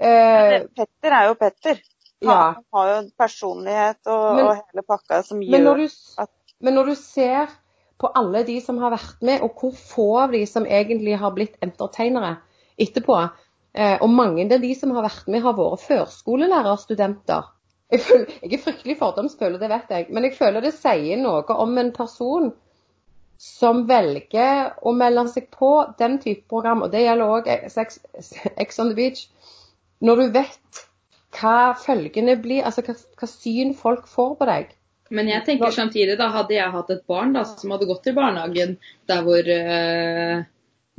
Eh, 0.00 0.62
Petter 0.76 1.12
er 1.12 1.26
jo 1.28 1.34
Petter. 1.36 1.80
Han 2.24 2.30
ja. 2.30 2.54
har 2.72 2.86
jo 2.88 2.94
en 3.02 3.10
personlighet 3.18 3.98
og, 4.06 4.36
Men- 4.36 4.46
og 4.46 4.54
hele 4.56 4.82
pakka 4.88 5.22
som 5.24 5.38
men, 5.38 5.62
når 5.64 5.76
gjør 5.76 5.76
du, 5.76 5.98
at 6.18 6.30
men 6.60 6.74
når 6.74 6.86
du 6.86 6.94
ser 6.94 7.48
på 8.00 8.08
alle 8.16 8.42
de 8.44 8.60
som 8.64 8.78
har 8.78 8.90
vært 8.94 9.20
med, 9.22 9.42
og 9.44 9.54
hvor 9.60 9.72
få 9.76 10.06
av 10.22 10.32
de 10.32 10.46
som 10.46 10.64
egentlig 10.64 11.18
har 11.20 11.30
blitt 11.36 11.56
entertainere 11.60 12.38
etterpå, 12.80 13.30
og 13.74 14.10
mange 14.10 14.48
av 14.50 14.62
de 14.62 14.72
som 14.74 14.90
har 14.96 15.04
vært 15.06 15.28
med, 15.30 15.44
har 15.44 15.54
vært 15.54 15.84
førskolelærerstudenter. 15.86 17.50
Jeg, 17.90 18.02
føler, 18.06 18.32
jeg 18.42 18.54
er 18.54 18.62
fryktelig 18.64 18.96
fordomsfull, 18.98 19.58
det 19.58 19.70
vet 19.70 19.92
jeg, 19.94 20.08
men 20.14 20.26
jeg 20.26 20.36
føler 20.38 20.62
det 20.62 20.74
sier 20.76 21.18
noe 21.18 21.42
om 21.54 21.78
en 21.78 21.92
person 21.94 22.50
som 23.40 23.86
velger 23.88 24.74
å 24.84 24.92
melde 24.92 25.24
seg 25.32 25.48
på 25.54 25.70
den 25.98 26.18
type 26.22 26.44
program, 26.50 26.84
og 26.84 26.92
det 26.92 27.06
gjelder 27.06 27.34
òg 27.38 27.48
Sex 27.72 27.98
Ex 28.60 28.78
on 28.82 28.92
the 28.92 28.98
Beach, 28.98 29.24
når 30.04 30.20
du 30.20 30.34
vet 30.34 30.82
hva 31.38 31.72
følgene 31.78 32.36
blir, 32.42 32.66
altså 32.66 32.84
hva, 32.84 32.94
hva 33.16 33.30
syn 33.30 33.72
folk 33.78 34.06
får 34.10 34.36
på 34.36 34.48
deg. 34.50 34.76
Men 35.10 35.30
jeg 35.30 35.42
tenker 35.46 35.74
samtidig, 35.74 36.14
da 36.20 36.28
hadde 36.30 36.54
jeg 36.54 36.70
hatt 36.74 36.90
et 36.94 37.02
barn 37.10 37.32
da, 37.34 37.42
som 37.48 37.72
hadde 37.74 37.88
gått 37.88 38.06
i 38.06 38.14
barnehagen 38.14 38.76
der 39.10 39.24
hvor 39.26 39.48
uh, 39.50 40.44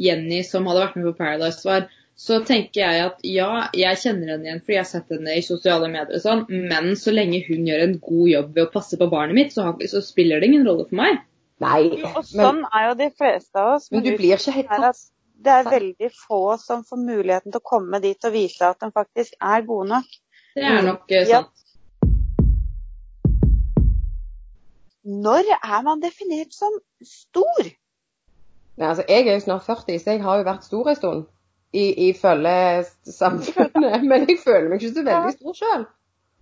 Jenny, 0.02 0.42
som 0.48 0.68
hadde 0.68 0.84
vært 0.84 0.98
med 0.98 1.08
på 1.12 1.18
Paradise, 1.22 1.62
var, 1.68 1.88
så 2.20 2.38
tenker 2.46 2.82
jeg 2.84 3.04
at 3.08 3.24
ja, 3.26 3.50
jeg 3.78 4.00
kjenner 4.04 4.36
henne 4.36 4.46
igjen 4.46 4.60
fordi 4.62 4.76
jeg 4.76 4.84
har 4.84 4.90
sett 4.90 5.14
henne 5.14 5.36
i 5.38 5.44
sosiale 5.46 5.88
medier 5.90 6.20
og 6.20 6.24
sånn, 6.24 6.44
men 6.70 6.92
så 7.00 7.14
lenge 7.14 7.42
hun 7.48 7.66
gjør 7.70 7.86
en 7.88 7.96
god 8.04 8.28
jobb 8.30 8.52
ved 8.58 8.68
å 8.68 8.72
passe 8.74 9.00
på 9.00 9.08
barnet 9.10 9.38
mitt, 9.38 9.56
så, 9.56 9.70
har, 9.70 9.82
så 9.90 10.04
spiller 10.06 10.42
det 10.42 10.52
ingen 10.52 10.68
rolle 10.68 10.86
for 10.90 11.00
meg. 11.00 11.24
Nei, 11.62 11.80
Jo, 12.02 12.12
og 12.12 12.22
men, 12.22 12.30
sånn 12.30 12.62
er 12.68 12.86
jo 12.90 12.94
de 13.00 13.10
fleste 13.18 13.62
av 13.62 13.76
oss. 13.78 13.90
men 13.94 14.06
du 14.06 14.12
blir 14.18 14.38
ikke 14.38 14.54
helt 14.60 14.76
tatt. 14.86 15.02
det 15.42 15.56
er 15.56 15.68
veldig 15.70 16.12
få 16.18 16.42
som 16.62 16.86
får 16.86 17.02
muligheten 17.02 17.54
til 17.54 17.62
å 17.62 17.70
komme 17.72 18.02
dit 18.04 18.30
og 18.30 18.36
vise 18.36 18.70
at 18.70 18.82
de 18.82 18.92
faktisk 18.94 19.36
er 19.38 19.66
gode 19.66 19.90
nok. 19.96 20.16
Det 20.58 20.68
er 20.68 20.86
nok 20.86 21.14
eh, 21.16 21.28
sant. 21.30 21.68
Når 25.02 25.54
er 25.58 25.86
man 25.86 26.02
definert 26.02 26.54
som 26.54 26.76
stor? 27.02 27.70
Nei, 28.78 28.88
altså, 28.88 29.06
jeg 29.10 29.26
er 29.26 29.38
jo 29.40 29.46
snart 29.50 29.66
40, 29.66 30.02
så 30.02 30.14
jeg 30.14 30.22
har 30.26 30.42
jo 30.42 30.50
vært 30.50 30.68
stor 30.70 30.90
en 30.92 30.98
stund 30.98 31.30
ifølge 31.74 32.86
samfunnet. 33.06 34.04
Men 34.10 34.28
jeg 34.30 34.40
føler 34.44 34.70
meg 34.70 34.82
ikke 34.82 34.96
så 34.98 35.06
veldig 35.08 35.36
stor 35.38 35.60
sjøl. 35.62 35.88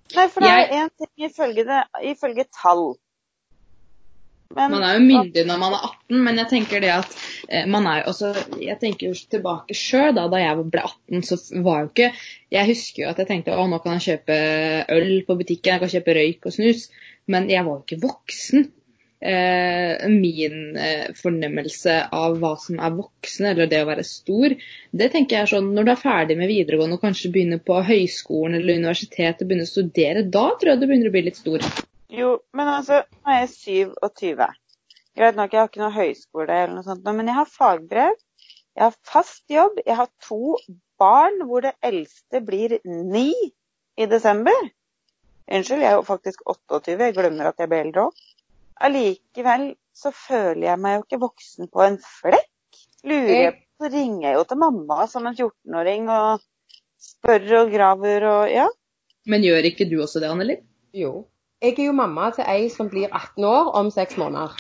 Nei, 0.10 0.26
for 0.34 0.42
det 0.42 0.50
er 0.50 0.72
én 0.74 0.90
ting 0.98 1.30
ifølge, 1.30 1.64
det, 1.68 1.84
ifølge 2.10 2.48
tall. 2.50 2.96
Men 4.56 4.72
Man 4.74 4.82
er 4.82 4.96
jo 4.96 5.02
myndig 5.06 5.44
når 5.46 5.58
man 5.62 5.76
er 5.78 5.84
18, 5.86 6.22
men 6.26 6.40
jeg 6.42 6.50
tenker 6.50 6.82
det 6.82 6.90
at 6.90 7.12
eh, 7.54 7.68
man 7.70 7.86
er 7.86 8.00
jo 8.00 8.08
også 8.10 8.32
Jeg 8.58 8.80
tenker 8.82 9.12
jo 9.12 9.20
tilbake 9.30 9.76
sjøl, 9.78 10.16
da 10.18 10.24
da 10.32 10.40
jeg 10.42 10.64
ble 10.74 10.82
18, 10.88 11.22
så 11.28 11.38
var 11.62 11.84
jo 11.84 11.92
ikke 11.92 12.08
Jeg 12.56 12.70
husker 12.72 13.04
jo 13.04 13.12
at 13.12 13.22
jeg 13.22 13.30
tenkte 13.30 13.54
å, 13.54 13.68
nå 13.70 13.78
kan 13.84 14.00
jeg 14.00 14.08
kjøpe 14.08 14.40
øl 14.96 15.14
på 15.28 15.38
butikken, 15.44 15.76
jeg 15.76 15.84
kan 15.84 15.94
kjøpe 15.94 16.18
røyk 16.18 16.50
og 16.50 16.56
snus. 16.56 16.88
Men 17.30 17.46
jeg 17.54 17.62
var 17.68 17.78
jo 17.78 17.86
ikke 17.86 18.02
voksen. 18.08 18.66
Eh, 19.20 20.10
min 20.10 20.78
eh, 20.78 21.10
fornemmelse 21.16 21.96
av 22.16 22.38
hva 22.40 22.54
som 22.56 22.78
er 22.80 22.94
voksen, 22.96 23.50
eller 23.50 23.68
det 23.68 23.82
å 23.84 23.90
være 23.90 24.06
stor, 24.08 24.56
det 24.96 25.10
tenker 25.12 25.36
jeg 25.36 25.44
er 25.44 25.52
sånn 25.52 25.74
når 25.76 25.90
du 25.90 25.92
er 25.92 26.00
ferdig 26.00 26.38
med 26.40 26.48
videregående 26.48 26.96
og 26.96 27.04
kanskje 27.04 27.34
begynner 27.34 27.60
på 27.60 27.82
høyskolen 27.84 28.56
eller 28.62 28.80
universitetet 28.80 29.44
og 29.44 29.50
begynner 29.52 29.68
å 29.68 29.74
studere, 29.74 30.24
da 30.24 30.46
tror 30.56 30.72
jeg 30.72 30.80
du 30.80 30.88
begynner 30.88 31.12
å 31.12 31.16
bli 31.18 31.26
litt 31.28 31.42
stor. 31.42 31.68
Jo, 32.16 32.32
men 32.56 32.72
altså, 32.72 33.02
nå 33.20 33.36
er 33.36 33.44
jeg 33.44 33.52
27. 33.92 34.48
Greit 35.20 35.36
nok, 35.36 35.52
jeg 35.52 35.60
har 35.60 35.70
ikke 35.74 35.84
noe 35.84 35.98
høyskole 36.00 36.56
eller 36.56 36.78
noe 36.78 36.88
sånt, 36.88 37.04
men 37.12 37.28
jeg 37.28 37.40
har 37.42 37.54
fagbrev. 37.60 38.18
Jeg 38.80 38.86
har 38.86 38.98
fast 39.04 39.44
jobb. 39.52 39.82
Jeg 39.84 40.00
har 40.00 40.08
to 40.24 40.56
barn 41.02 41.42
hvor 41.50 41.66
det 41.66 41.76
eldste 41.84 42.40
blir 42.46 42.78
ni 42.88 43.34
i 44.00 44.08
desember. 44.08 44.70
Unnskyld, 45.50 45.84
jeg 45.84 45.92
er 45.92 45.98
jo 45.98 46.08
faktisk 46.08 46.46
28. 46.48 46.96
Jeg 46.96 47.18
glemmer 47.18 47.52
at 47.52 47.60
jeg 47.60 47.68
blir 47.68 47.84
eldre 47.84 48.08
òg. 48.08 48.28
Allikevel 48.80 49.74
så 49.96 50.12
føler 50.16 50.70
jeg 50.70 50.80
meg 50.80 50.96
jo 50.96 51.04
ikke 51.04 51.22
voksen 51.26 51.72
på 51.72 51.84
en 51.84 51.98
flekk. 52.00 52.80
Lurer 53.08 53.34
jeg 53.36 53.56
på, 53.58 53.66
så 53.80 53.92
ringer 53.94 54.28
jeg 54.28 54.38
jo 54.38 54.46
til 54.48 54.62
mamma 54.62 55.08
som 55.12 55.28
en 55.28 55.36
14-åring 55.36 56.08
og 56.12 56.46
spør 57.00 57.46
og 57.62 57.74
graver 57.74 58.28
og 58.28 58.52
ja. 58.52 58.68
Men 59.30 59.44
gjør 59.44 59.68
ikke 59.72 59.88
du 59.92 60.00
også 60.04 60.24
det, 60.24 60.32
Anneli? 60.32 60.58
Jo. 60.96 61.28
Jeg 61.62 61.76
er 61.76 61.90
jo 61.90 61.96
mamma 61.96 62.30
til 62.36 62.48
ei 62.48 62.70
som 62.72 62.90
blir 62.92 63.12
18 63.12 63.44
år 63.44 63.72
om 63.76 63.92
seks 63.92 64.18
måneder. 64.20 64.56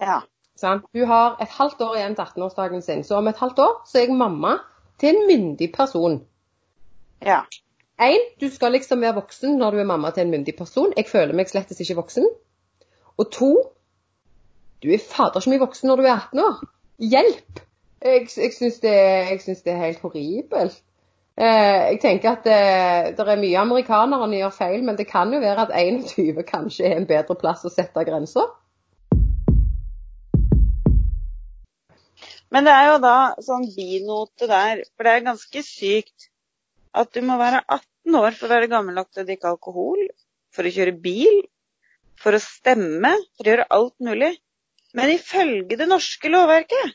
Ja. 0.00 0.20
Sånn? 0.60 0.84
Hun 0.94 1.08
har 1.10 1.40
et 1.42 1.50
halvt 1.56 1.80
år 1.82 1.96
igjen 1.98 2.14
til 2.18 2.24
18-årsdagen 2.28 2.84
sin, 2.84 3.02
så 3.04 3.18
om 3.18 3.28
et 3.28 3.40
halvt 3.40 3.62
år 3.64 3.74
så 3.88 3.98
er 3.98 4.06
jeg 4.06 4.18
mamma 4.20 4.58
til 5.00 5.14
en 5.14 5.26
myndig 5.28 5.70
person. 5.74 6.20
Ja. 7.24 7.42
Én, 8.04 8.20
du 8.40 8.48
skal 8.50 8.74
liksom 8.76 9.02
være 9.02 9.16
voksen 9.22 9.56
når 9.58 9.74
du 9.74 9.82
er 9.82 9.88
mamma 9.88 10.12
til 10.12 10.26
en 10.26 10.34
myndig 10.34 10.56
person. 10.58 10.92
Jeg 10.96 11.08
føler 11.08 11.34
meg 11.34 11.50
slettes 11.50 11.80
ikke 11.80 11.98
voksen. 12.02 12.28
Og 13.18 13.30
to, 13.32 13.52
du 14.82 14.90
er 14.92 15.02
fader 15.02 15.40
så 15.40 15.50
mye 15.50 15.62
voksen 15.62 15.88
når 15.88 16.00
du 16.00 16.08
er 16.08 16.16
18 16.16 16.42
år. 16.44 16.64
Hjelp! 17.12 17.60
Jeg, 18.04 18.26
jeg 18.36 18.52
syns 18.52 18.80
det, 18.82 18.96
det 19.64 19.72
er 19.72 19.84
helt 19.86 20.02
horribelt. 20.04 20.82
Eh, 21.34 21.78
jeg 21.90 22.00
tenker 22.02 22.36
at 22.36 22.44
det, 22.46 22.58
det 23.18 23.24
er 23.26 23.40
mye 23.40 23.62
amerikanere 23.62 24.26
som 24.26 24.34
gjør 24.36 24.52
feil, 24.54 24.82
men 24.86 24.98
det 24.98 25.08
kan 25.10 25.32
jo 25.34 25.40
være 25.42 25.64
at 25.66 25.72
21 25.74 26.44
kanskje 26.46 26.90
er 26.90 27.00
en 27.00 27.08
bedre 27.08 27.34
plass 27.38 27.64
å 27.66 27.72
sette 27.72 28.04
grenser. 28.06 28.52
Men 32.54 32.68
det 32.68 32.74
er 32.74 32.92
jo 32.92 33.00
da 33.02 33.16
sånn 33.42 33.64
binote 33.74 34.46
der, 34.46 34.84
for 34.94 35.06
det 35.06 35.14
er 35.14 35.26
ganske 35.30 35.64
sykt 35.66 36.28
at 36.94 37.10
du 37.16 37.24
må 37.26 37.34
være 37.40 37.64
18 37.66 38.20
år 38.20 38.36
for 38.36 38.46
å 38.46 38.54
være 38.54 38.70
gammel 38.70 38.94
nok 38.94 39.10
til 39.10 39.24
å 39.24 39.26
drikke 39.26 39.50
alkohol, 39.50 40.04
for 40.54 40.62
å 40.62 40.74
kjøre 40.76 40.94
bil, 41.02 41.40
for 42.20 42.36
å 42.36 42.42
stemme, 42.42 43.14
for 43.36 43.46
å 43.46 43.50
gjøre 43.52 43.70
alt 43.76 43.94
mulig. 44.04 44.32
Men 44.94 45.10
ifølge 45.14 45.78
det 45.78 45.88
norske 45.90 46.30
lovverket 46.30 46.94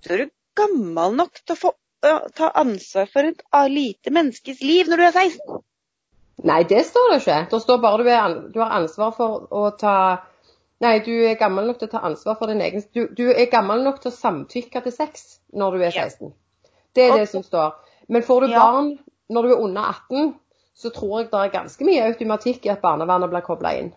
så 0.00 0.14
er 0.14 0.22
du 0.24 0.30
gammel 0.56 1.18
nok 1.18 1.42
til 1.44 1.52
å 1.52 1.60
få 1.60 1.72
ta 2.00 2.48
ansvar 2.56 3.10
for 3.12 3.28
et 3.28 3.42
lite 3.68 4.12
menneskes 4.14 4.62
liv 4.64 4.88
når 4.88 4.96
du 4.96 5.04
er 5.04 5.12
16. 5.12 5.58
Nei, 6.48 6.62
det 6.64 6.86
står 6.88 7.10
det 7.12 7.18
ikke. 7.20 7.38
Det 7.50 7.60
står 7.60 7.80
bare 7.82 8.04
du, 8.06 8.08
er, 8.08 8.36
du 8.54 8.60
har 8.62 8.72
ansvar 8.80 9.12
for 9.16 9.44
å 9.52 9.70
ta 9.76 9.96
Nei, 10.80 10.94
du 11.04 11.12
er 11.12 11.36
gammel 11.36 11.66
nok 11.68 11.76
til 11.76 11.90
å 11.90 11.92
ta 11.92 12.00
ansvar 12.08 12.38
for 12.40 12.48
din 12.48 12.62
egen 12.64 12.80
Du, 12.96 13.02
du 13.12 13.26
er 13.28 13.50
gammel 13.52 13.82
nok 13.84 13.98
til 14.00 14.08
å 14.08 14.16
samtykke 14.16 14.80
til 14.86 14.94
sex 14.94 15.26
når 15.52 15.76
du 15.76 15.82
er 15.82 15.92
Ja. 15.92 16.06
16. 16.08 16.32
Det 16.96 17.04
er 17.04 17.18
det 17.20 17.26
som 17.28 17.44
står. 17.44 17.74
Men 18.08 18.24
får 18.24 18.40
du 18.40 18.46
Ja. 18.48 18.62
barn 18.64 18.98
når 19.28 19.42
du 19.42 19.50
er 19.52 19.60
under 19.60 19.82
18, 19.92 20.34
så 20.74 20.90
tror 20.90 21.20
jeg 21.20 21.30
det 21.30 21.40
er 21.40 21.52
ganske 21.52 21.84
mye 21.84 22.06
automatikk 22.08 22.64
i 22.66 22.72
at 22.72 22.80
barnevernet 22.80 23.30
blir 23.30 23.44
kobla 23.44 23.74
inn. 23.76 23.92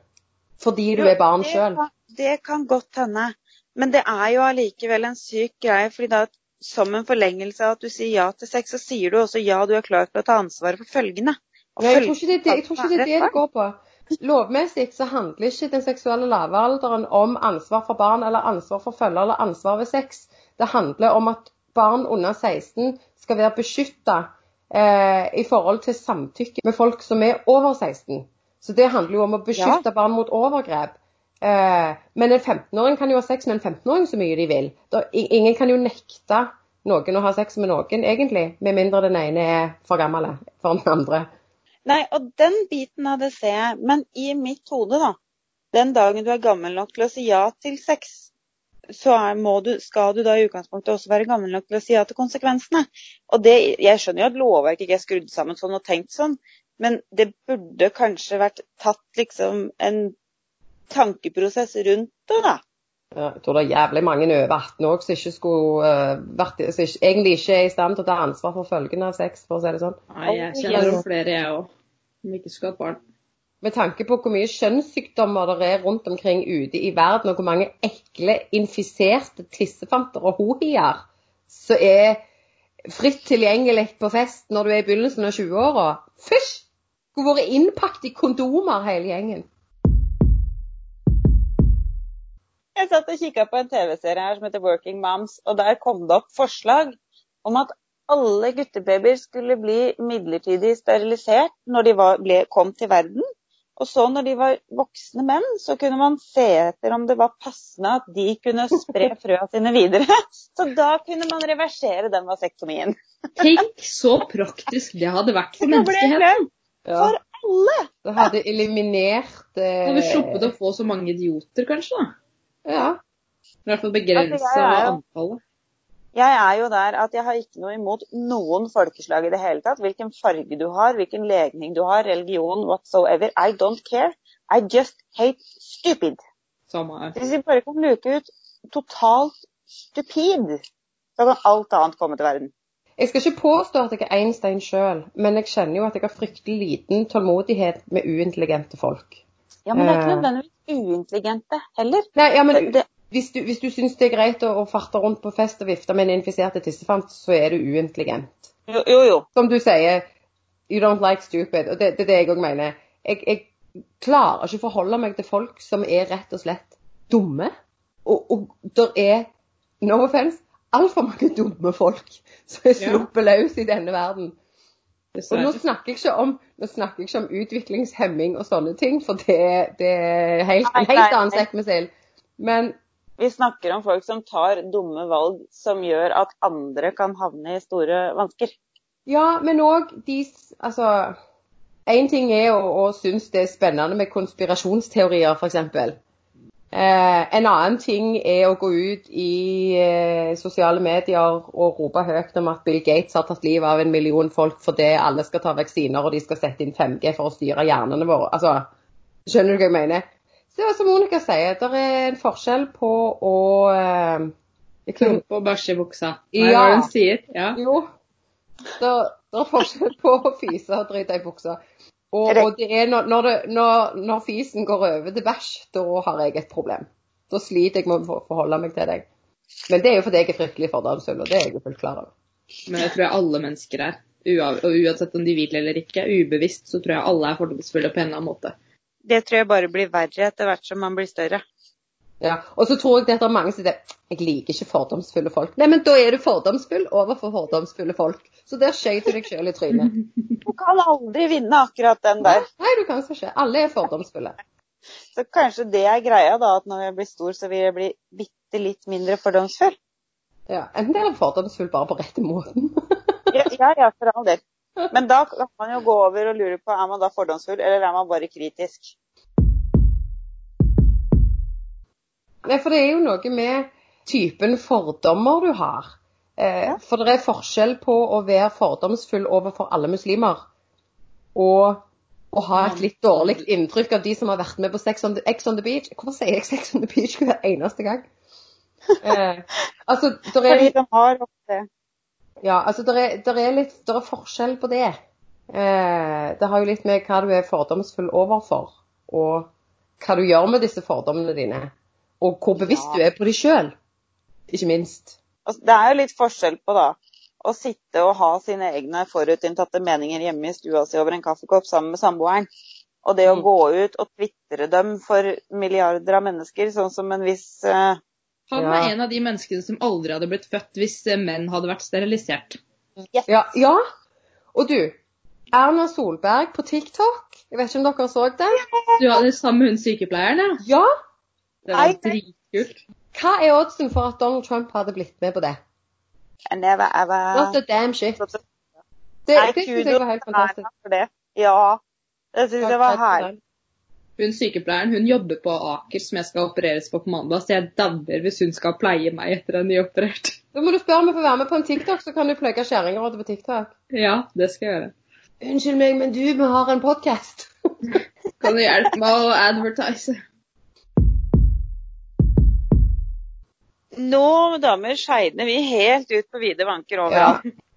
Fordi 0.61 0.95
du 0.95 1.03
er 1.07 1.17
barn 1.19 1.43
sjøl. 1.47 1.77
Det 2.17 2.37
kan 2.45 2.67
godt 2.67 3.01
hende. 3.01 3.31
Men 3.75 3.91
det 3.93 4.03
er 4.05 4.27
jo 4.35 4.43
allikevel 4.45 5.09
en 5.09 5.17
syk 5.17 5.55
greie. 5.61 5.89
fordi 5.89 6.07
da 6.07 6.25
som 6.63 6.95
en 6.95 7.05
forlengelse 7.05 7.65
av 7.65 7.75
at 7.75 7.81
du 7.83 7.89
sier 7.91 8.13
ja 8.13 8.27
til 8.31 8.47
sex, 8.47 8.71
så 8.71 8.79
sier 8.79 9.11
du 9.11 9.17
også 9.19 9.41
ja, 9.43 9.65
du 9.67 9.73
er 9.75 9.83
klar 9.83 10.07
til 10.07 10.21
å 10.21 10.27
ta 10.27 10.37
ansvaret 10.39 10.79
for 10.79 10.87
følgene. 10.99 11.35
Nei, 11.81 11.91
jeg 11.91 12.05
tror 12.05 12.21
det, 12.29 12.37
jeg 12.45 12.63
tror 12.67 12.77
ikke 12.77 12.89
det 12.91 12.99
er 12.99 13.09
det 13.09 13.19
det 13.25 13.31
går 13.33 13.49
på. 13.57 13.65
Lovmessig 14.21 14.85
så 14.93 15.07
handler 15.09 15.49
ikke 15.49 15.71
den 15.73 15.83
seksuelle 15.83 16.27
lavalderen 16.29 17.07
om 17.09 17.35
ansvar 17.41 17.83
for 17.87 17.99
barn 17.99 18.23
eller 18.23 18.45
ansvar 18.47 18.79
for 18.83 18.95
følger 18.95 19.25
eller 19.25 19.41
ansvar 19.41 19.79
ved 19.81 19.89
sex. 19.89 20.27
Det 20.59 20.69
handler 20.71 21.17
om 21.17 21.31
at 21.31 21.51
barn 21.75 22.05
under 22.05 22.33
16 22.33 22.97
skal 23.23 23.39
være 23.39 23.55
beskytta 23.57 24.17
eh, 24.69 25.33
i 25.39 25.45
forhold 25.49 25.81
til 25.83 25.97
samtykke 25.97 26.63
med 26.63 26.77
folk 26.77 27.01
som 27.01 27.23
er 27.23 27.41
over 27.47 27.73
16. 27.73 28.23
Så 28.63 28.73
det 28.73 28.91
handler 28.93 29.19
jo 29.19 29.23
om 29.25 29.35
å 29.35 29.43
beskytte 29.43 29.91
barn 29.95 30.15
mot 30.15 30.29
overgrep. 30.31 30.95
Eh, 31.43 31.95
men 32.15 32.31
en 32.31 32.39
15-åring 32.39 32.97
kan 32.97 33.11
jo 33.11 33.19
ha 33.19 33.25
sex 33.25 33.47
med 33.49 33.57
en 33.57 33.73
15-åring 33.73 34.07
så 34.07 34.19
mye 34.19 34.37
de 34.39 34.47
vil. 34.47 34.69
Da, 34.93 35.03
ingen 35.11 35.57
kan 35.59 35.71
jo 35.71 35.79
nekte 35.81 36.45
noen 36.87 37.19
å 37.19 37.23
ha 37.25 37.33
sex 37.35 37.59
med 37.59 37.71
noen, 37.71 38.05
egentlig, 38.07 38.45
med 38.63 38.77
mindre 38.79 39.03
den 39.03 39.19
ene 39.19 39.47
er 39.57 39.73
for 39.87 39.99
gammel 39.99 40.29
for 40.63 40.79
den 40.79 40.93
andre. 40.95 41.25
Nei, 41.87 41.99
og 42.15 42.31
den 42.39 42.55
biten 42.71 43.07
av 43.11 43.19
det 43.19 43.33
ser 43.35 43.57
jeg. 43.57 43.79
Men 43.83 44.05
i 44.15 44.31
mitt 44.39 44.71
hode, 44.71 44.99
da. 45.01 45.13
Den 45.75 45.91
dagen 45.95 46.23
du 46.23 46.31
er 46.31 46.39
gammel 46.39 46.75
nok 46.77 46.93
til 46.95 47.07
å 47.07 47.11
si 47.11 47.25
ja 47.27 47.43
til 47.65 47.75
sex, 47.81 48.13
så 48.93 49.15
må 49.39 49.57
du, 49.65 49.73
skal 49.83 50.15
du 50.15 50.21
da 50.23 50.35
i 50.37 50.45
utgangspunktet 50.47 50.93
også 50.93 51.11
være 51.11 51.27
gammel 51.27 51.51
nok 51.51 51.67
til 51.67 51.79
å 51.79 51.83
si 51.83 51.95
ja 51.95 52.03
til 52.07 52.19
konsekvensene. 52.19 52.85
Og 53.33 53.43
det, 53.43 53.55
jeg 53.81 53.99
skjønner 53.99 54.23
jo 54.23 54.29
at 54.29 54.39
lovverket 54.39 54.85
ikke 54.85 54.99
er 54.99 55.03
skrudd 55.03 55.31
sammen 55.33 55.59
sånn 55.59 55.75
og 55.75 55.83
tenkt 55.87 56.15
sånn, 56.15 56.37
men 56.81 56.99
det 57.11 57.31
burde 57.47 57.89
kanskje 57.93 58.39
vært 58.41 58.63
tatt 58.81 59.03
liksom 59.17 59.67
en 59.77 59.99
tankeprosess 60.93 61.75
rundt 61.87 62.11
det, 62.29 62.39
da. 62.43 62.57
Ja, 63.13 63.29
Jeg 63.35 63.43
tror 63.45 63.57
det 63.57 63.63
er 63.63 63.75
jævlig 63.75 64.03
mange 64.03 64.25
over 64.25 64.55
18 64.57 64.85
òg 64.89 65.03
som 65.05 65.15
eh, 65.85 66.71
som 66.73 67.07
egentlig 67.09 67.33
ikke 67.37 67.55
er 67.55 67.67
i 67.67 67.73
stand 67.73 67.95
til 67.95 68.05
å 68.05 68.09
ta 68.09 68.17
ansvar 68.25 68.55
for 68.55 68.69
følgene 68.69 69.11
av 69.11 69.17
sex, 69.17 69.45
for 69.47 69.59
å 69.59 69.63
si 69.63 69.73
det 69.73 69.81
sånn. 69.83 69.97
Nei, 70.17 70.35
jeg 70.39 70.63
kjenner 70.63 70.89
om 70.95 71.03
flere, 71.05 71.35
jeg 71.35 71.51
òg. 71.51 71.67
Som 72.23 72.37
ikke 72.39 72.53
skal 72.53 72.71
ha 72.71 72.77
barn. 72.79 73.01
Med 73.63 73.75
tanke 73.77 74.03
på 74.03 74.17
hvor 74.19 74.33
mye 74.33 74.49
kjønnssykdommer 74.49 75.53
det 75.61 75.69
er 75.69 75.85
rundt 75.85 76.07
omkring 76.11 76.41
ute 76.43 76.81
i 76.81 76.91
verden, 76.95 77.31
og 77.31 77.37
hvor 77.37 77.47
mange 77.47 77.69
ekle, 77.85 78.39
infiserte 78.51 79.45
tissefanter 79.53 80.25
og 80.25 80.41
hohier 80.41 81.05
så 81.47 81.77
er 81.77 82.17
fritt 82.91 83.21
tilgjengelig 83.27 83.93
på 83.99 84.09
fest 84.11 84.49
når 84.51 84.67
du 84.67 84.73
er 84.73 84.81
i 84.81 84.85
begynnelsen 84.87 85.27
av 85.27 85.35
20-åra. 85.37 85.87
Fysj! 86.27 86.51
Skulle 87.13 87.35
vært 87.37 87.53
innpakket 87.53 88.07
i 88.09 88.13
kondomer 88.17 88.81
hele 88.87 89.11
gjengen. 89.11 89.43
Jeg 92.73 92.89
satt 92.89 93.11
og 93.13 93.19
kikka 93.21 93.45
på 93.47 93.59
en 93.61 93.69
TV-serie 93.69 94.25
her 94.25 94.39
som 94.39 94.47
heter 94.47 94.63
Working 94.63 94.97
Moms, 94.99 95.37
og 95.45 95.59
der 95.59 95.77
kom 95.79 96.07
det 96.09 96.17
opp 96.17 96.31
forslag 96.35 96.89
om 97.45 97.59
at 97.61 97.71
alle 98.11 98.49
guttebabyer 98.57 99.15
skulle 99.21 99.55
bli 99.61 99.93
midlertidig 100.01 100.73
sterilisert 100.81 101.53
når 101.69 101.87
de 101.87 101.93
var, 102.01 102.19
ble, 102.25 102.41
kom 102.51 102.73
til 102.75 102.89
verden. 102.91 103.23
Og 103.81 103.87
så 103.89 104.03
når 104.13 104.25
de 104.27 104.33
var 104.37 104.57
voksne 104.77 105.23
menn, 105.25 105.45
så 105.61 105.73
kunne 105.81 105.97
man 105.97 106.17
se 106.21 106.45
etter 106.67 106.93
om 106.93 107.07
det 107.09 107.15
var 107.17 107.31
passende 107.41 107.95
at 107.99 108.09
de 108.13 108.27
kunne 108.43 108.67
spre 108.69 109.09
frøa 109.23 109.47
sine 109.51 109.71
videre. 109.73 110.05
Så 110.53 110.67
da 110.77 110.91
kunne 111.01 111.25
man 111.31 111.41
reversere 111.49 112.11
den 112.13 112.27
vasektomien. 112.29 112.93
Tenk 113.41 113.81
så 113.81 114.19
praktisk 114.29 114.93
det 114.99 115.09
hadde 115.15 115.33
vært 115.33 115.57
for 115.57 115.71
menneskeheten. 115.73 116.49
Ja, 116.85 116.99
For 116.99 117.17
alle! 117.43 117.77
det 118.05 118.13
hadde 118.17 118.43
eliminert 118.51 119.33
Da 119.57 119.65
hadde 119.87 119.95
vi 119.97 120.03
eh, 120.03 120.11
sluppet 120.11 120.45
å 120.47 120.51
få 120.57 120.73
så 120.77 120.85
mange 120.87 121.09
idioter, 121.15 121.65
kanskje. 121.67 121.97
da. 121.97 122.11
Ja. 122.69 122.85
I 123.63 123.71
hvert 123.71 123.81
fall 123.83 123.95
begrensa 123.95 124.37
Altså, 124.37 124.93
antallet. 124.93 125.43
Jeg 126.15 126.33
er 126.37 126.59
jo 126.61 126.67
der 126.69 126.97
at 127.03 127.13
jeg 127.13 127.23
har 127.25 127.33
ikke 127.33 127.61
noe 127.63 127.73
imot 127.73 128.03
noen 128.13 128.67
folkeslag 128.73 129.25
i 129.25 129.31
det 129.33 129.39
hele 129.41 129.61
tatt. 129.65 129.79
Hvilken 129.81 130.11
farge 130.21 130.59
du 130.59 130.67
har, 130.75 130.93
hvilken 130.93 131.25
legning 131.29 131.73
du 131.75 131.81
har, 131.87 132.03
religion, 132.05 132.67
whatsoever. 132.69 133.33
I 133.37 133.55
don't 133.63 133.81
care. 133.89 134.13
I 134.53 134.61
just 134.75 134.95
hate 135.17 135.41
stupid. 135.61 136.21
Samme. 136.71 137.11
Hvis 137.17 137.31
vi 137.31 137.41
bare 137.41 137.61
kan 137.65 137.81
luke 137.81 138.17
ut 138.17 138.29
totalt 138.73 139.39
stupid, 139.67 140.59
så 141.15 141.25
kan 141.25 141.41
alt 141.45 141.73
annet 141.73 141.97
komme 141.99 142.17
til 142.17 142.29
verden. 142.29 142.53
Jeg 142.97 143.09
skal 143.09 143.21
ikke 143.25 143.41
påstå 143.41 143.83
at 143.83 143.91
jeg 143.91 144.05
er 144.05 144.15
Einstein 144.15 144.61
sjøl, 144.61 145.03
men 145.15 145.35
jeg 145.41 145.45
kjenner 145.49 145.79
jo 145.81 145.85
at 145.87 145.95
jeg 145.97 146.03
har 146.05 146.13
fryktelig 146.13 146.57
liten 146.59 147.05
tålmodighet 147.09 147.81
med 147.91 148.05
uintelligente 148.05 148.77
folk. 148.77 149.15
Ja, 149.65 149.73
men 149.73 149.87
det 149.87 149.95
er 149.95 149.99
ikke 150.01 150.11
Eh. 150.11 150.15
nødvendigvis 150.15 150.51
uintelligente 150.67 151.61
heller. 151.77 152.01
Nei, 152.15 152.29
ja, 152.37 152.43
men 152.43 152.55
Det- 152.55 152.73
det- 152.73 152.85
hvis 153.13 153.29
du, 153.33 153.39
hvis 153.45 153.61
du 153.61 153.69
syns 153.69 153.95
det 153.99 154.09
er 154.09 154.15
greit 154.15 154.43
å, 154.45 154.51
å 154.63 154.65
farte 154.69 155.01
rundt 155.01 155.21
på 155.23 155.31
fest 155.35 155.61
og 155.61 155.69
vifte 155.69 155.93
med 155.93 156.09
en 156.09 156.17
infisert 156.19 156.57
tissefant, 156.65 157.11
så 157.13 157.35
er 157.37 157.53
du 157.53 157.61
uintelligent. 157.61 158.53
Jo, 158.67 158.81
jo. 158.87 158.99
jo. 159.07 159.17
Som 159.37 159.49
du 159.51 159.59
sier, 159.61 160.05
you 160.71 160.81
don't 160.81 161.03
like 161.03 161.21
stupid. 161.25 161.69
Og 161.69 161.79
det, 161.79 161.93
det 161.97 162.05
er 162.05 162.09
det 162.09 162.19
jeg 162.21 162.31
òg 162.33 162.41
mener. 162.41 162.77
Jeg, 163.05 163.21
jeg 163.27 163.83
klarer 164.03 164.47
ikke 164.47 164.63
å 164.63 164.67
forholde 164.67 165.01
meg 165.01 165.17
til 165.17 165.27
folk 165.27 165.61
som 165.61 165.85
er 165.85 166.07
rett 166.11 166.33
og 166.33 166.41
slett 166.41 166.79
dumme. 167.11 167.51
Og, 168.03 168.31
og 168.33 168.73
der 168.75 168.97
er, 168.99 169.25
no 169.85 170.01
offense, 170.03 170.39
altfor 170.73 171.05
mange 171.11 171.29
dumme 171.37 171.73
folk 171.75 172.15
som 172.49 172.69
er 172.69 172.77
sluppet 172.77 173.27
løs 173.27 173.59
i 173.61 173.67
denne 173.69 173.93
verden. 173.93 174.33
Og 175.13 175.37
nå 175.37 175.51
snakker 175.53 175.91
jeg 175.91 175.99
ikke 175.99 176.13
om, 176.17 176.37
snakker 176.65 177.03
jeg 177.03 177.09
ikke 177.09 177.19
om 177.21 177.41
utviklingshemming 177.41 178.37
og 178.39 178.47
sånne 178.47 178.73
ting, 178.79 178.97
for 179.05 179.19
det, 179.21 179.75
det 179.77 179.91
er 179.93 180.47
helt, 180.49 180.71
en 180.73 180.87
helt 180.89 181.13
annen 181.13 181.33
sekk 181.35 181.53
med 181.53 181.67
sild. 181.67 181.91
Men 182.41 182.71
Vi 183.17 183.29
snakker 183.29 183.75
om 183.75 183.83
folk 183.85 184.05
som 184.05 184.23
tar 184.25 184.63
dumme 184.73 185.05
valg 185.09 185.43
som 185.53 185.83
gjør 185.85 186.15
at 186.23 186.33
andre 186.43 186.91
kan 186.97 187.13
havne 187.19 187.57
i 187.57 187.61
store 187.61 188.09
vansker. 188.17 188.49
ja, 189.05 189.39
men 189.43 189.61
òg 189.61 189.93
de 190.07 190.25
Altså 190.59 191.13
Én 191.85 192.07
ting 192.07 192.31
er 192.31 192.53
å, 192.53 192.87
å 192.87 192.91
synes 192.95 193.27
det 193.29 193.41
er 193.41 193.49
spennende 193.51 193.97
med 193.99 194.07
konspirasjonsteorier, 194.07 195.35
f.eks. 195.35 195.55
Eh, 196.73 197.35
en 197.37 197.45
annen 197.45 197.75
ting 197.77 198.15
er 198.17 198.47
å 198.47 198.55
gå 198.57 198.69
ut 198.71 199.09
i 199.11 199.75
eh, 199.77 200.31
sosiale 200.39 200.79
medier 200.81 201.43
og 201.53 201.81
rope 201.81 202.01
høyt 202.07 202.39
om 202.39 202.47
at 202.49 202.63
Bill 202.65 202.79
Gates 202.81 203.13
har 203.13 203.27
tatt 203.27 203.43
livet 203.45 203.67
av 203.67 203.83
en 203.83 203.91
million 203.93 204.31
folk 204.33 204.63
fordi 204.63 204.87
alle 204.95 205.27
skal 205.27 205.43
ta 205.43 205.53
vaksiner 205.59 206.01
og 206.01 206.15
de 206.15 206.23
skal 206.23 206.39
sette 206.39 206.65
inn 206.65 206.73
5G 206.73 207.13
for 207.13 207.29
å 207.29 207.35
styre 207.35 207.67
hjernene 207.67 208.07
våre. 208.09 208.31
Altså, 208.33 208.55
skjønner 209.29 209.53
du 209.53 209.61
hva 209.61 209.67
jeg 209.67 209.75
mener? 209.75 210.07
Så 210.53 210.69
som 210.77 210.85
Monica 210.87 211.17
sier, 211.23 211.55
det 211.59 211.69
er 211.79 212.07
en 212.11 212.17
forskjell 212.19 212.67
på 212.75 212.89
å 213.25 213.35
eh, 213.73 214.25
Klumpe 214.93 215.37
og 215.39 215.45
bæsje 215.47 215.73
i 215.73 215.77
buksa. 215.79 216.09
Nei, 216.35 216.43
Ja. 216.51 216.59
hva 216.59 216.63
er 216.67 216.75
hun 216.75 216.83
sier? 216.91 217.21
Ja. 217.33 217.53
Jo, 217.57 217.77
det, 218.59 218.91
det 219.33 219.39
er 219.41 219.49
forskjell 219.49 219.95
på 220.01 220.13
å 220.19 220.33
fise 220.37 220.75
og 220.77 220.89
drite 220.91 221.17
i 221.17 221.23
buksa. 221.23 221.55
Og, 222.13 222.37
og 222.37 222.59
det 222.59 222.67
er 222.69 222.91
når, 222.91 223.07
når, 223.09 223.25
det, 223.29 223.37
når, 223.55 223.95
når 224.05 224.19
fisen 224.27 224.67
går 224.69 224.83
over 224.89 225.15
til 225.15 225.25
bæsj, 225.25 225.47
da 225.73 225.85
har 226.05 226.19
jeg 226.27 226.35
et 226.43 226.51
problem. 226.51 226.85
Da 227.33 227.39
sliter 227.41 227.81
jeg 227.81 227.89
med 227.89 228.05
å 228.05 228.19
forholde 228.27 228.59
meg 228.61 228.75
til 228.75 228.91
deg. 228.91 229.07
Men 229.71 229.81
det 229.81 229.89
er 229.89 229.95
jo 229.97 230.03
fordi 230.05 230.19
jeg 230.21 230.29
er 230.29 230.37
fryktelig 230.37 230.69
fordomsfull, 230.69 231.23
og 231.23 231.31
det 231.31 231.39
er 231.39 231.47
jeg 231.47 231.55
jo 231.55 231.63
fullt 231.65 231.79
klar 231.81 232.03
over. 232.03 232.11
Men 232.69 232.83
det 232.83 232.91
tror 232.93 233.05
jeg 233.07 233.15
alle 233.17 233.41
mennesker 233.47 233.85
er. 233.87 233.97
Uav, 234.23 234.59
Og 234.63 234.77
uansett 234.83 235.15
om 235.17 235.25
de 235.25 235.33
vil 235.35 235.55
eller 235.57 235.79
ikke, 235.81 236.05
ubevisst, 236.05 236.69
så 236.69 236.79
tror 236.83 236.93
jeg 236.97 237.07
alle 237.09 237.31
er 237.33 237.39
fordomsfulle 237.41 237.89
på 237.91 237.99
en 238.03 238.05
eller 238.11 238.19
annen 238.21 238.29
måte. 238.29 238.53
Det 239.03 239.23
tror 239.27 239.41
jeg 239.41 239.49
bare 239.49 239.71
blir 239.71 239.91
verre 239.91 240.29
etter 240.29 240.47
hvert 240.47 240.65
som 240.65 240.79
man 240.79 240.95
blir 240.95 241.09
større. 241.09 241.41
Ja. 242.23 242.37
Og 242.55 242.69
så 242.69 242.77
tror 242.79 243.01
jeg 243.01 243.09
det 243.09 243.17
er 243.19 243.33
mange 243.33 243.51
som 243.51 243.65
sier 243.65 243.81
jeg 244.13 244.19
liker 244.21 244.53
ikke 244.53 244.69
fordomsfulle 244.69 245.31
folk. 245.33 245.55
Nei, 245.59 245.67
men 245.71 245.81
da 245.83 245.95
er 245.99 246.13
du 246.13 246.21
fordomsfull 246.21 246.85
overfor 246.93 247.33
fordomsfulle 247.33 247.95
folk. 247.97 248.21
Så 248.45 248.59
der 248.61 248.75
skjøt 248.77 249.07
du 249.07 249.15
deg 249.15 249.27
sjøl 249.27 249.49
i 249.49 249.53
trynet. 249.57 249.95
Du 250.43 250.51
kan 250.59 250.79
aldri 250.79 251.27
vinne 251.31 251.63
akkurat 251.65 251.99
den 252.05 252.21
der. 252.25 252.45
Nei, 252.61 252.73
du 252.79 252.83
kan 252.87 253.01
ikke. 253.03 253.31
Alle 253.43 253.65
er 253.65 253.73
fordomsfulle. 253.73 254.35
Så 254.83 255.23
kanskje 255.31 255.65
det 255.71 255.85
er 255.87 256.03
greia, 256.03 256.37
da, 256.39 256.57
at 256.59 256.67
når 256.69 256.85
jeg 256.87 256.95
blir 256.97 257.09
stor, 257.09 257.35
så 257.35 257.49
vil 257.51 257.63
jeg 257.63 257.75
bli 257.75 257.89
bitte 258.23 258.61
litt 258.61 258.89
mindre 258.91 259.17
fordomsfull. 259.19 259.75
Ja. 260.51 260.67
Enten 260.75 260.99
er 260.99 261.09
du 261.09 261.17
fordomsfull 261.17 261.71
bare 261.73 261.89
på 261.89 261.99
rette 261.99 262.23
måten. 262.23 262.71
Ja, 263.33 263.47
ja, 263.49 263.71
ja, 263.79 263.87
for 263.97 264.11
all 264.13 264.27
del. 264.27 264.43
Men 264.75 265.07
da 265.07 265.23
kan 265.29 265.47
man 265.59 265.73
jo 265.75 265.79
gå 265.85 265.95
over 266.07 266.31
og 266.31 266.37
lure 266.39 266.57
på 266.57 266.73
er 266.73 266.87
man 266.89 267.01
da 267.01 267.09
fordomsfull, 267.13 267.59
eller 267.59 267.83
er 267.83 267.93
man 267.93 268.09
bare 268.09 268.29
kritisk. 268.31 268.95
Nei, 272.43 272.57
for 272.59 272.73
det 272.73 272.79
er 272.81 272.89
jo 272.91 273.03
noe 273.03 273.31
med 273.31 273.69
typen 274.09 274.57
fordommer 274.59 275.45
du 275.45 275.53
har. 275.55 275.93
Eh, 276.35 276.73
for 276.81 277.05
det 277.05 277.13
er 277.13 277.23
forskjell 277.23 277.77
på 277.83 277.93
å 278.17 278.23
være 278.27 278.49
fordomsfull 278.57 279.27
overfor 279.29 279.69
alle 279.71 279.91
muslimer 279.91 280.41
og 281.37 281.83
å 282.33 282.41
ha 282.47 282.63
et 282.71 282.81
litt 282.81 282.97
dårlig 283.05 283.43
inntrykk 283.53 283.93
av 283.93 284.01
de 284.05 284.15
som 284.17 284.31
har 284.33 284.39
vært 284.41 284.57
med 284.61 284.73
på 284.73 284.81
Sex 284.81 285.05
on 285.05 285.13
the, 285.17 285.21
X 285.29 285.45
on 285.49 285.59
the 285.59 285.65
Beach. 285.65 285.91
Hvorfor 285.93 286.15
sier 286.17 286.39
jeg 286.39 286.47
Sex 286.47 286.73
on 286.73 286.81
the 286.81 286.89
Beach 286.89 287.19
hver 287.21 287.37
eneste 287.45 287.85
gang? 287.85 288.01
Eh, 288.89 289.43
altså, 289.87 290.15
er 290.17 290.33
Fordi 290.33 290.71
de 290.73 290.85
har 290.97 291.21
ofte 291.21 291.59
ja, 292.41 292.61
altså, 292.65 292.83
det 292.83 292.95
er, 292.97 293.17
der 293.25 293.37
er 293.39 293.51
litt 293.55 293.85
der 293.85 293.99
er 293.99 294.07
forskjell 294.07 294.57
på 294.61 294.67
det. 294.71 294.87
Eh, 295.53 296.27
det 296.39 296.49
har 296.49 296.59
jo 296.59 296.65
litt 296.69 296.85
med 296.87 297.03
hva 297.07 297.21
du 297.21 297.31
er 297.35 297.43
fordomsfull 297.47 298.09
overfor, 298.15 298.71
og 299.13 299.49
hva 300.03 300.15
du 300.17 300.23
gjør 300.25 300.47
med 300.49 300.61
disse 300.63 300.81
fordommene 300.81 301.35
dine. 301.37 301.71
Og 302.23 302.39
hvor 302.39 302.55
bevisst 302.57 302.87
Ja. 302.93 302.97
du 302.97 303.01
er 303.03 303.11
på 303.17 303.25
dem 303.27 303.33
sjøl, 303.33 303.73
ikke 304.51 304.67
minst. 304.67 305.19
altså, 305.45 305.61
Det 305.65 305.73
er 305.75 305.89
jo 305.91 305.97
litt 306.01 306.15
forskjell 306.17 306.57
på 306.65 306.73
da 306.73 306.93
å 307.45 307.51
sitte 307.53 307.99
og 308.03 308.15
ha 308.15 308.39
sine 308.39 308.71
egne 308.71 309.05
forutinntatte 309.05 309.81
meninger 309.83 310.21
hjemme 310.21 310.47
i 310.47 310.53
stua 310.53 310.85
si 310.87 310.97
over 310.97 311.11
en 311.11 311.21
kaffekopp 311.21 311.65
sammen 311.67 311.91
med 311.91 311.99
samboeren, 311.99 312.47
og 313.05 313.17
det 313.17 313.27
å 313.27 313.35
Mm. 313.35 313.43
gå 313.43 313.83
ut 313.83 313.95
og 313.99 314.07
tvitre 314.15 314.69
dem 314.69 314.97
for 314.99 315.35
milliarder 315.51 316.13
av 316.15 316.23
mennesker, 316.23 316.71
sånn 316.71 316.89
som 316.89 317.11
en 317.11 317.21
viss 317.21 317.63
eh, 317.65 317.95
Han 318.51 318.63
Ja. 318.63 318.69
var 318.69 318.89
en 318.89 319.01
av 319.01 319.09
de 319.09 319.19
menneskene 319.23 319.61
som 319.63 319.77
aldri 319.81 320.13
hadde 320.13 320.27
blitt 320.27 320.45
født 320.51 320.77
hvis 320.77 320.97
eh, 321.07 321.17
menn 321.17 321.49
hadde 321.49 321.67
vært 321.71 321.81
sterilisert. 321.85 322.57
yes. 323.13 323.25
Ja, 323.27 323.43
ja. 323.55 323.77
Og 324.53 324.67
du, 324.67 324.91
Erna 325.53 325.87
Solberg 325.87 326.53
på 326.53 326.61
TikTok, 326.65 327.37
jeg 327.51 327.57
vet 327.57 327.69
ikke 327.69 327.79
om 327.79 327.83
dere 327.87 328.07
så 328.09 328.29
det? 328.37 328.49
Du 329.01 329.09
hadde 329.09 329.31
sammen 329.31 329.33
samme 329.33 329.67
hun 329.69 329.77
sykepleieren, 329.77 330.39
ja. 330.67 330.77
Ja. 330.77 330.83
Det 331.65 331.75
var 331.75 331.93
dritkult. 332.03 332.83
Hva 333.13 333.33
er 333.45 333.53
oddsen 333.53 333.89
for 333.93 334.09
at 334.09 334.19
Donald 334.19 334.43
Trump 334.47 334.71
hadde 334.73 334.93
blitt 334.93 335.13
med 335.21 335.33
på 335.33 335.39
det? 335.41 335.55
Never 336.51 336.89
ever 337.01 337.37
Not 337.37 337.55
a 337.55 337.61
damn 337.61 337.93
shit. 337.93 338.17
Det, 338.17 339.37
det 339.55 339.63
synes 339.63 339.85
jeg 339.87 339.99
var 339.99 340.09
helt 340.09 340.23
fantastisk. 340.25 340.67
Det. 340.91 341.07
Ja. 341.39 341.77
Det 342.35 342.49
syns 342.49 342.69
jeg 342.69 342.79
var 342.79 342.97
herlig. 342.97 343.39
Hun 344.21 344.33
sykepleieren 344.37 344.91
hun 344.93 345.07
jobber 345.09 345.39
på 345.41 345.53
Aker, 345.71 346.01
som 346.03 346.19
jeg 346.19 346.27
skal 346.27 346.49
opereres 346.51 346.89
på 346.91 346.99
på 347.01 347.09
mandag, 347.09 347.41
så 347.41 347.55
jeg 347.55 347.69
dauer 347.79 348.21
hvis 348.21 348.43
hun 348.43 348.51
skal 348.53 348.75
pleie 348.77 349.13
meg 349.15 349.39
etter 349.39 349.57
en 349.59 349.71
nyoperert. 349.71 350.35
Da 350.53 350.61
må 350.61 350.73
du 350.73 350.77
spørre 350.77 351.01
om 351.01 351.09
jeg 351.09 351.17
får 351.17 351.25
være 351.25 351.39
med 351.39 351.49
på 351.49 351.57
en 351.57 351.65
TikTok, 351.69 352.03
så 352.03 352.13
kan 352.13 352.29
du 352.29 352.35
plugge 352.37 352.65
kjerringrådet 352.69 353.17
på 353.21 353.25
TikTok. 353.31 353.71
Ja, 353.97 354.19
det 354.37 354.51
skal 354.53 354.67
jeg 354.67 354.75
gjøre. 354.75 354.91
Unnskyld 355.49 355.81
meg, 355.81 355.97
men 355.97 356.13
du, 356.13 356.21
vi 356.21 356.51
har 356.53 356.69
en 356.69 356.83
podkast. 356.83 357.47
Kan 358.43 358.55
du 358.55 358.61
hjelpe 358.61 358.99
meg 359.01 359.17
å 359.17 359.33
advertise? 359.33 360.13
Nå, 363.97 364.25
damer, 364.61 364.95
skeidner 364.99 365.49
vi 365.49 365.57
helt 365.73 366.11
ut 366.13 366.29
på 366.29 366.41
vide 366.41 366.67
vanker 366.69 367.01
Ja. 367.13 367.29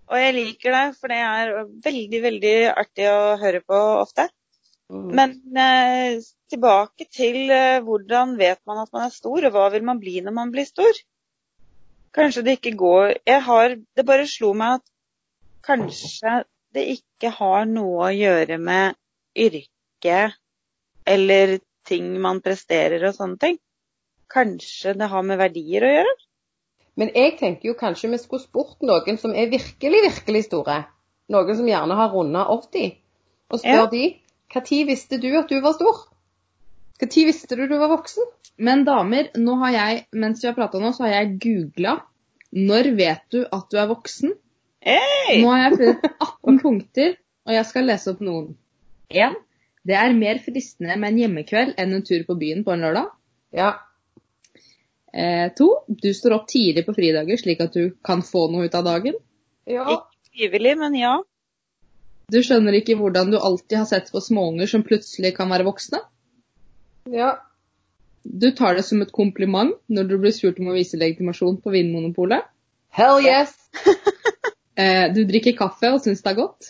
Og 0.06 0.20
jeg 0.20 0.34
liker 0.36 0.74
det, 0.76 0.84
for 1.00 1.10
det 1.10 1.18
er 1.18 1.54
veldig, 1.82 2.20
veldig 2.28 2.56
artig 2.76 3.08
å 3.10 3.20
høre 3.40 3.64
på 3.64 3.80
ofte. 4.04 4.28
Mm. 4.92 5.06
Men 5.18 5.30
eh, 5.58 6.22
tilbake 6.50 7.08
til 7.10 7.50
eh, 7.50 7.82
hvordan 7.82 8.36
vet 8.38 8.60
man 8.66 8.84
at 8.84 8.92
man 8.94 9.08
er 9.08 9.14
stor, 9.14 9.46
og 9.48 9.54
hva 9.54 9.68
vil 9.74 9.86
man 9.86 10.00
bli 10.02 10.20
når 10.22 10.34
man 10.36 10.52
blir 10.54 10.68
stor? 10.68 11.00
Kanskje 12.16 12.44
det 12.46 12.52
ikke 12.56 12.76
går 12.80 13.10
Jeg 13.26 13.42
har 13.44 13.74
Det 13.76 14.04
bare 14.08 14.24
slo 14.30 14.54
meg 14.56 14.78
at 14.78 14.84
kanskje 15.66 16.44
det 16.72 16.84
ikke 16.94 17.32
har 17.34 17.66
noe 17.66 18.06
å 18.06 18.14
gjøre 18.14 18.58
med 18.62 18.94
yrke 19.36 20.20
eller 21.06 21.58
ting 21.88 22.12
man 22.22 22.42
presterer 22.44 23.02
og 23.08 23.14
sånne 23.16 23.38
ting. 23.42 23.58
Kanskje 24.30 24.94
det 24.98 25.08
har 25.10 25.24
med 25.26 25.40
verdier 25.40 25.86
å 25.86 25.92
gjøre? 25.92 26.14
Men 27.00 27.10
jeg 27.14 27.36
tenker 27.40 27.70
jo 27.70 27.76
kanskje 27.78 28.10
vi 28.12 28.20
skulle 28.20 28.44
spurt 28.44 28.84
noen 28.86 29.18
som 29.20 29.34
er 29.34 29.50
virkelig, 29.52 30.02
virkelig 30.06 30.44
store. 30.48 30.78
Noen 31.32 31.58
som 31.58 31.68
gjerne 31.68 31.98
har 31.98 32.12
runda 32.12 32.46
80. 32.52 32.94
Og 33.50 33.60
spør 33.62 33.82
Ja. 33.82 33.86
de 33.90 34.04
når 34.54 34.86
visste 34.88 35.18
du 35.22 35.30
at 35.38 35.50
du 35.50 35.60
var 35.60 35.76
stor? 35.76 36.06
Når 37.02 37.26
visste 37.28 37.56
du 37.56 37.66
du 37.66 37.76
var 37.78 37.92
voksen? 37.92 38.24
Men 38.56 38.84
damer, 38.86 39.30
nå 39.36 39.56
har 39.60 39.72
jeg, 39.74 40.04
mens 40.16 40.42
vi 40.42 40.48
har 40.48 40.56
prata 40.56 40.80
nå, 40.80 40.92
så 40.96 41.04
har 41.04 41.18
jeg 41.18 41.38
googla 41.42 41.98
'Når 42.56 42.96
vet 42.96 43.24
du 43.32 43.42
at 43.52 43.66
du 43.70 43.76
er 43.76 43.88
voksen?' 43.90 44.36
Hey! 44.80 45.42
Nå 45.42 45.50
har 45.50 45.58
jeg 45.64 45.78
funnet 45.80 46.04
18 46.22 46.60
punkter, 46.62 47.16
og 47.44 47.52
jeg 47.52 47.66
skal 47.66 47.88
lese 47.90 48.12
opp 48.12 48.20
noen. 48.22 48.54
1. 49.10 49.34
Det 49.86 49.96
er 49.98 50.14
mer 50.14 50.38
fristende 50.42 50.96
med 50.96 51.12
en 51.12 51.18
hjemmekveld 51.18 51.74
enn 51.76 51.94
en 51.94 52.04
tur 52.06 52.22
på 52.26 52.36
byen 52.38 52.62
på 52.64 52.72
en 52.72 52.86
lørdag. 52.86 53.10
Ja. 53.54 53.72
Eh, 55.12 55.50
to, 55.58 55.68
du 55.88 56.12
står 56.14 56.38
opp 56.38 56.46
tidlig 56.50 56.86
på 56.86 56.94
fridager 56.94 57.40
slik 57.40 57.60
at 57.64 57.74
du 57.74 57.96
kan 58.04 58.22
få 58.22 58.46
noe 58.52 58.66
ut 58.66 58.78
av 58.78 58.86
dagen. 58.86 59.18
ja. 59.66 60.02
Frivillig, 60.36 60.74
men 60.76 60.94
ja. 60.98 61.14
Du 62.32 62.40
skjønner 62.42 62.74
ikke 62.74 62.96
hvordan 62.98 63.30
du 63.30 63.38
alltid 63.38 63.78
har 63.78 63.86
sett 63.86 64.08
på 64.10 64.20
småunger 64.22 64.66
som 64.70 64.82
plutselig 64.86 65.34
kan 65.36 65.50
være 65.52 65.66
voksne. 65.68 66.02
ja. 67.12 67.36
Du 68.26 68.48
tar 68.50 68.74
det 68.74 68.82
som 68.82 68.98
et 69.04 69.12
kompliment 69.14 69.76
når 69.86 70.08
du 70.10 70.16
blir 70.18 70.32
spurt 70.34 70.56
om 70.58 70.72
å 70.72 70.74
vise 70.74 70.98
legitimasjon 70.98 71.60
på 71.62 71.70
Vinmonopolet. 71.70 72.48
Hell 72.90 73.22
yes! 73.24 73.54
Eh, 74.76 75.06
du 75.08 75.22
drikker 75.24 75.54
kaffe 75.56 75.88
og 75.88 76.02
syns 76.04 76.20
det 76.20 76.34
er 76.34 76.36
godt. 76.36 76.66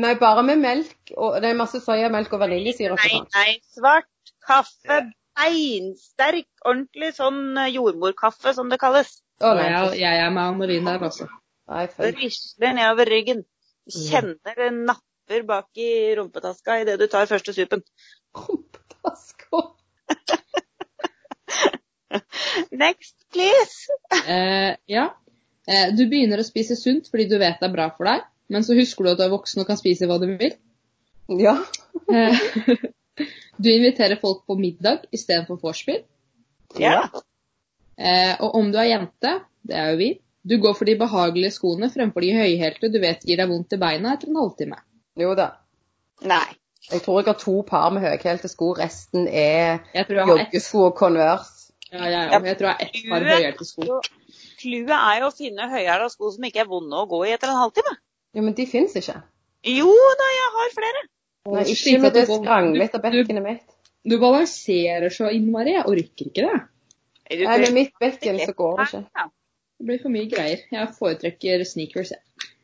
Nei, 0.00 0.14
bare 0.16 0.40
med 0.46 0.62
melk. 0.62 1.10
Og 1.12 1.34
det 1.44 1.50
er 1.50 1.58
masse 1.58 1.82
soyamelk 1.84 2.32
og 2.32 2.40
vaniljesyre. 2.40 2.94
og 2.94 3.02
Nei, 3.02 3.18
nei. 3.34 3.50
Svart 3.76 4.32
kaffe, 4.40 5.02
beinsterk, 5.36 6.48
ordentlig 6.64 7.10
sånn 7.18 7.42
eh, 7.60 7.74
jordmorkaffe, 7.74 8.54
som 8.56 8.72
det 8.72 8.78
kalles. 8.80 9.18
Å, 9.44 9.52
nei, 9.58 9.66
jeg, 9.68 9.98
jeg 10.00 10.22
er 10.24 10.32
med 10.32 10.46
Anne-Linn 10.46 10.88
der, 10.88 11.04
altså. 11.10 11.28
Det 11.98 12.14
risler 12.22 12.72
nedover 12.78 13.12
ryggen. 13.12 13.44
Kjenner 13.90 14.58
det 14.58 14.70
napper 14.76 15.42
bak 15.46 15.78
i 15.80 16.14
rumpetaska 16.18 16.80
idet 16.82 16.98
du 17.00 17.06
tar 17.10 17.26
første 17.30 17.54
supen. 17.56 17.82
Rumpetaska. 18.36 19.62
Next, 22.84 23.16
please. 23.32 23.88
Eh, 24.26 24.76
ja. 24.86 25.06
Eh, 25.66 25.88
du 25.96 26.04
begynner 26.10 26.42
å 26.42 26.46
spise 26.46 26.76
sunt 26.78 27.08
fordi 27.10 27.28
du 27.30 27.38
vet 27.40 27.60
det 27.60 27.68
er 27.68 27.74
bra 27.74 27.88
for 27.96 28.08
deg, 28.08 28.24
men 28.52 28.66
så 28.66 28.76
husker 28.78 29.04
du 29.04 29.12
at 29.12 29.20
du 29.20 29.26
er 29.26 29.34
voksen 29.34 29.62
og 29.62 29.68
kan 29.68 29.80
spise 29.80 30.08
hva 30.10 30.18
du 30.22 30.28
vil. 30.30 30.56
Ja. 31.40 31.56
Eh, 32.10 32.42
du 33.62 33.70
inviterer 33.72 34.20
folk 34.20 34.44
på 34.46 34.58
middag 34.58 35.06
istedenfor 35.14 35.60
vorspiel. 35.62 36.02
Ja. 36.80 37.06
Eh, 37.96 38.34
og 38.40 38.56
om 38.58 38.70
du 38.72 38.78
er 38.80 38.90
jente, 38.92 39.38
det 39.68 39.78
er 39.78 39.92
jo 39.92 40.00
vi, 40.00 40.10
du 40.42 40.56
går 40.62 40.74
for 40.74 40.88
de 40.88 40.96
behagelige 40.98 41.54
skoene 41.54 41.90
fremfor 41.92 42.24
de 42.24 42.32
høyhælte 42.34 42.90
du 42.90 42.98
vet 43.02 43.22
gir 43.26 43.38
deg 43.38 43.50
vondt 43.50 43.76
i 43.76 43.78
beina 43.82 44.16
etter 44.16 44.30
en 44.30 44.40
halvtime. 44.40 44.78
Jo 45.20 45.34
da. 45.38 45.52
Nei. 46.26 46.46
Jeg 46.90 47.04
tror 47.04 47.20
jeg 47.20 47.28
har 47.30 47.38
to 47.38 47.60
par 47.66 47.92
med 47.94 48.02
høyhælte 48.02 48.50
sko. 48.50 48.72
Resten 48.78 49.28
er 49.28 49.84
joggesko 49.94 50.86
og 50.88 50.96
Converse. 50.98 51.70
Ja, 51.92 52.08
ja, 52.08 52.22
ja. 52.32 52.40
Jeg 52.40 52.58
tror 52.58 52.68
jeg 52.68 52.74
har 52.74 52.88
ett 52.88 53.04
par 53.10 53.26
høyhælte 53.28 53.66
sko. 53.68 54.00
Clouet 54.62 54.96
er 54.96 55.20
jo 55.20 55.28
å 55.28 55.34
finne 55.36 55.68
høyhæla 55.70 56.08
sko 56.10 56.32
som 56.34 56.48
ikke 56.48 56.64
er 56.64 56.70
vonde 56.70 56.98
å 56.98 57.06
gå 57.10 57.22
i 57.28 57.34
etter 57.36 57.52
en 57.52 57.60
halvtime. 57.60 57.94
Ja, 58.32 58.42
men 58.42 58.56
de 58.58 58.66
fins 58.66 58.96
ikke. 58.98 59.20
Jo 59.68 59.92
da, 60.18 60.28
jeg 60.34 60.50
har 60.56 60.74
flere. 60.74 61.04
Nei, 61.52 61.62
ikke 61.70 61.98
med 62.02 62.16
det 62.16 62.26
skranglete 62.30 63.00
bekkenet 63.02 63.44
mitt. 63.46 63.64
Du 64.06 64.16
balanserer 64.18 65.14
så 65.14 65.30
innmari. 65.30 65.76
Jeg 65.76 65.86
orker 65.90 66.30
ikke 66.30 66.48
det. 66.48 66.60
Nei, 67.30 67.58
med 67.62 67.76
mitt 67.76 67.94
bekken 68.02 68.40
så 68.42 68.54
går 68.56 68.80
det 68.80 68.88
ikke. 68.88 69.28
Ja. 69.82 69.86
Det 69.86 69.88
blir 69.88 69.98
for 69.98 70.14
mye 70.14 70.28
greier. 70.30 70.60
Jeg 70.70 70.88
foretrekker 70.94 71.64
sneakers. 71.66 72.12
jeg. 72.14 72.20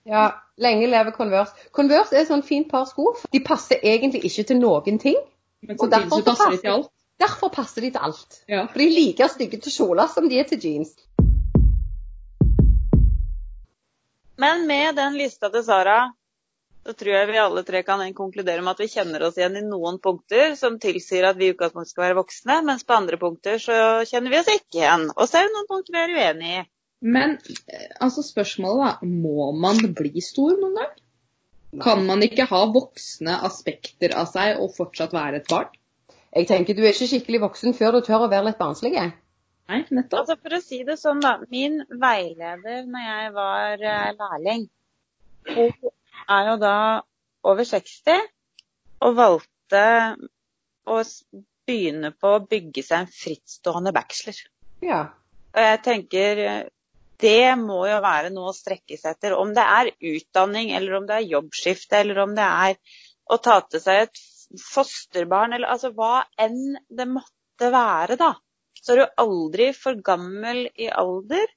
Ja, 0.06 0.28
lenge 0.56 0.86
leve 0.86 1.10
Converse. 1.10 1.50
Converse 1.74 2.14
er 2.14 2.28
sånn 2.28 2.44
fint 2.46 2.68
par 2.70 2.84
sko. 2.86 3.16
De 3.32 3.40
passer 3.42 3.82
egentlig 3.82 4.22
ikke 4.28 4.44
til 4.46 4.60
noen 4.60 5.00
ting. 5.02 5.16
Men 5.66 5.74
Og 5.74 5.90
samtidig 5.90 6.04
derfor 6.06 6.22
så 6.22 6.28
passer 6.28 6.54
de 6.54 6.60
til 6.62 6.70
alt. 6.76 6.92
Derfor 7.18 7.48
passer 7.48 7.82
de 7.82 7.90
til 7.90 8.06
alt. 8.06 8.38
Ja. 8.46 8.60
For 8.70 8.78
de 8.78 8.86
er 8.86 8.94
like 8.94 9.28
stygge 9.32 9.60
til 9.64 9.74
kjoler 9.74 10.06
som 10.12 10.28
de 10.30 10.38
er 10.38 10.46
til 10.46 10.62
jeans. 10.62 10.94
Men 14.38 14.64
med 14.70 14.94
den 14.94 15.18
lista 15.18 15.50
til 15.50 15.66
Sara, 15.66 16.12
så 16.86 16.94
tror 16.94 17.14
jeg 17.16 17.32
vi 17.32 17.42
alle 17.42 17.66
tre 17.66 17.82
kan 17.82 18.06
konkludere 18.14 18.62
med 18.62 18.76
at 18.78 18.86
vi 18.86 18.92
kjenner 18.94 19.26
oss 19.26 19.36
igjen 19.42 19.58
i 19.58 19.66
noen 19.66 19.98
punkter 19.98 20.54
som 20.54 20.78
tilsier 20.78 21.26
at 21.26 21.36
vi 21.36 21.50
i 21.50 21.56
utgangspunktet 21.56 21.90
skal 21.90 22.06
være 22.06 22.20
voksne, 22.22 22.62
mens 22.62 22.86
på 22.86 22.94
andre 22.94 23.18
punkter 23.18 23.58
så 23.58 24.06
kjenner 24.06 24.30
vi 24.30 24.38
oss 24.38 24.54
ikke 24.54 24.84
igjen. 24.84 25.10
Og 25.18 25.26
så 25.26 25.42
er 25.42 25.50
det 25.50 25.56
noen 25.58 25.72
punkter 25.74 25.98
vi 25.98 26.06
er 26.06 26.14
uenig 26.14 26.56
i. 26.62 26.66
Men 27.00 27.36
eh, 27.66 27.90
altså 28.02 28.24
spørsmålet 28.26 28.84
da, 28.84 29.10
må 29.26 29.50
man 29.54 29.80
bli 29.96 30.22
stor 30.24 30.56
noen 30.58 30.78
gang? 30.80 30.96
Kan 31.84 32.06
man 32.08 32.24
ikke 32.24 32.48
ha 32.48 32.62
voksne 32.72 33.36
aspekter 33.44 34.14
av 34.16 34.30
seg 34.30 34.60
og 34.62 34.72
fortsatt 34.76 35.12
være 35.12 35.42
et 35.42 35.50
barn? 35.50 35.68
Jeg 36.32 36.48
tenker 36.48 36.76
du 36.76 36.82
er 36.82 36.94
ikke 36.94 37.08
skikkelig 37.10 37.42
voksen 37.44 37.76
før 37.76 37.98
du 37.98 38.06
tør 38.06 38.26
å 38.26 38.30
være 38.32 38.48
litt 38.48 38.60
barnslig. 38.60 38.94
Nei, 39.68 39.82
nettopp. 39.92 40.22
Altså 40.22 40.36
For 40.40 40.56
å 40.56 40.62
si 40.64 40.80
det 40.88 40.96
sånn, 41.00 41.20
da. 41.24 41.36
Min 41.52 41.82
veileder 42.00 42.88
når 42.88 43.06
jeg 43.06 43.34
var 43.36 43.84
eh, 43.92 44.08
lærling, 44.16 44.66
hun 45.48 45.92
er 46.28 46.50
jo 46.50 46.56
da 46.60 46.76
over 47.48 47.68
60 47.68 48.24
og 49.04 49.16
valgte 49.16 49.84
å 50.88 51.02
begynne 51.68 52.12
på 52.16 52.32
å 52.34 52.44
bygge 52.48 52.84
seg 52.84 53.04
en 53.04 53.12
frittstående 53.12 53.92
bachelor. 53.96 54.40
Ja. 54.84 55.02
Og 55.52 55.62
jeg 55.64 55.80
tenker 55.84 56.42
eh, 56.44 56.60
det 57.22 57.56
må 57.58 57.82
jo 57.88 57.98
være 58.04 58.30
noe 58.34 58.52
å 58.52 58.56
strekke 58.56 58.98
seg 58.98 59.16
etter. 59.16 59.34
Om 59.34 59.52
det 59.56 59.64
er 59.64 59.92
utdanning, 60.12 60.72
eller 60.76 60.98
om 61.00 61.06
det 61.08 61.16
er 61.18 61.30
jobbskifte, 61.34 62.02
eller 62.02 62.22
om 62.24 62.34
det 62.36 62.46
er 62.46 62.76
å 63.28 63.38
ta 63.42 63.58
til 63.66 63.82
seg 63.82 64.04
et 64.06 64.22
fosterbarn, 64.62 65.56
eller 65.56 65.74
altså 65.74 65.92
hva 65.96 66.22
enn 66.40 66.78
det 66.88 67.08
måtte 67.10 67.72
være, 67.74 68.16
da. 68.20 68.32
Så 68.78 68.94
er 68.94 69.02
du 69.02 69.22
aldri 69.24 69.72
for 69.76 69.98
gammel 70.04 70.68
i 70.78 70.88
alder 70.88 71.50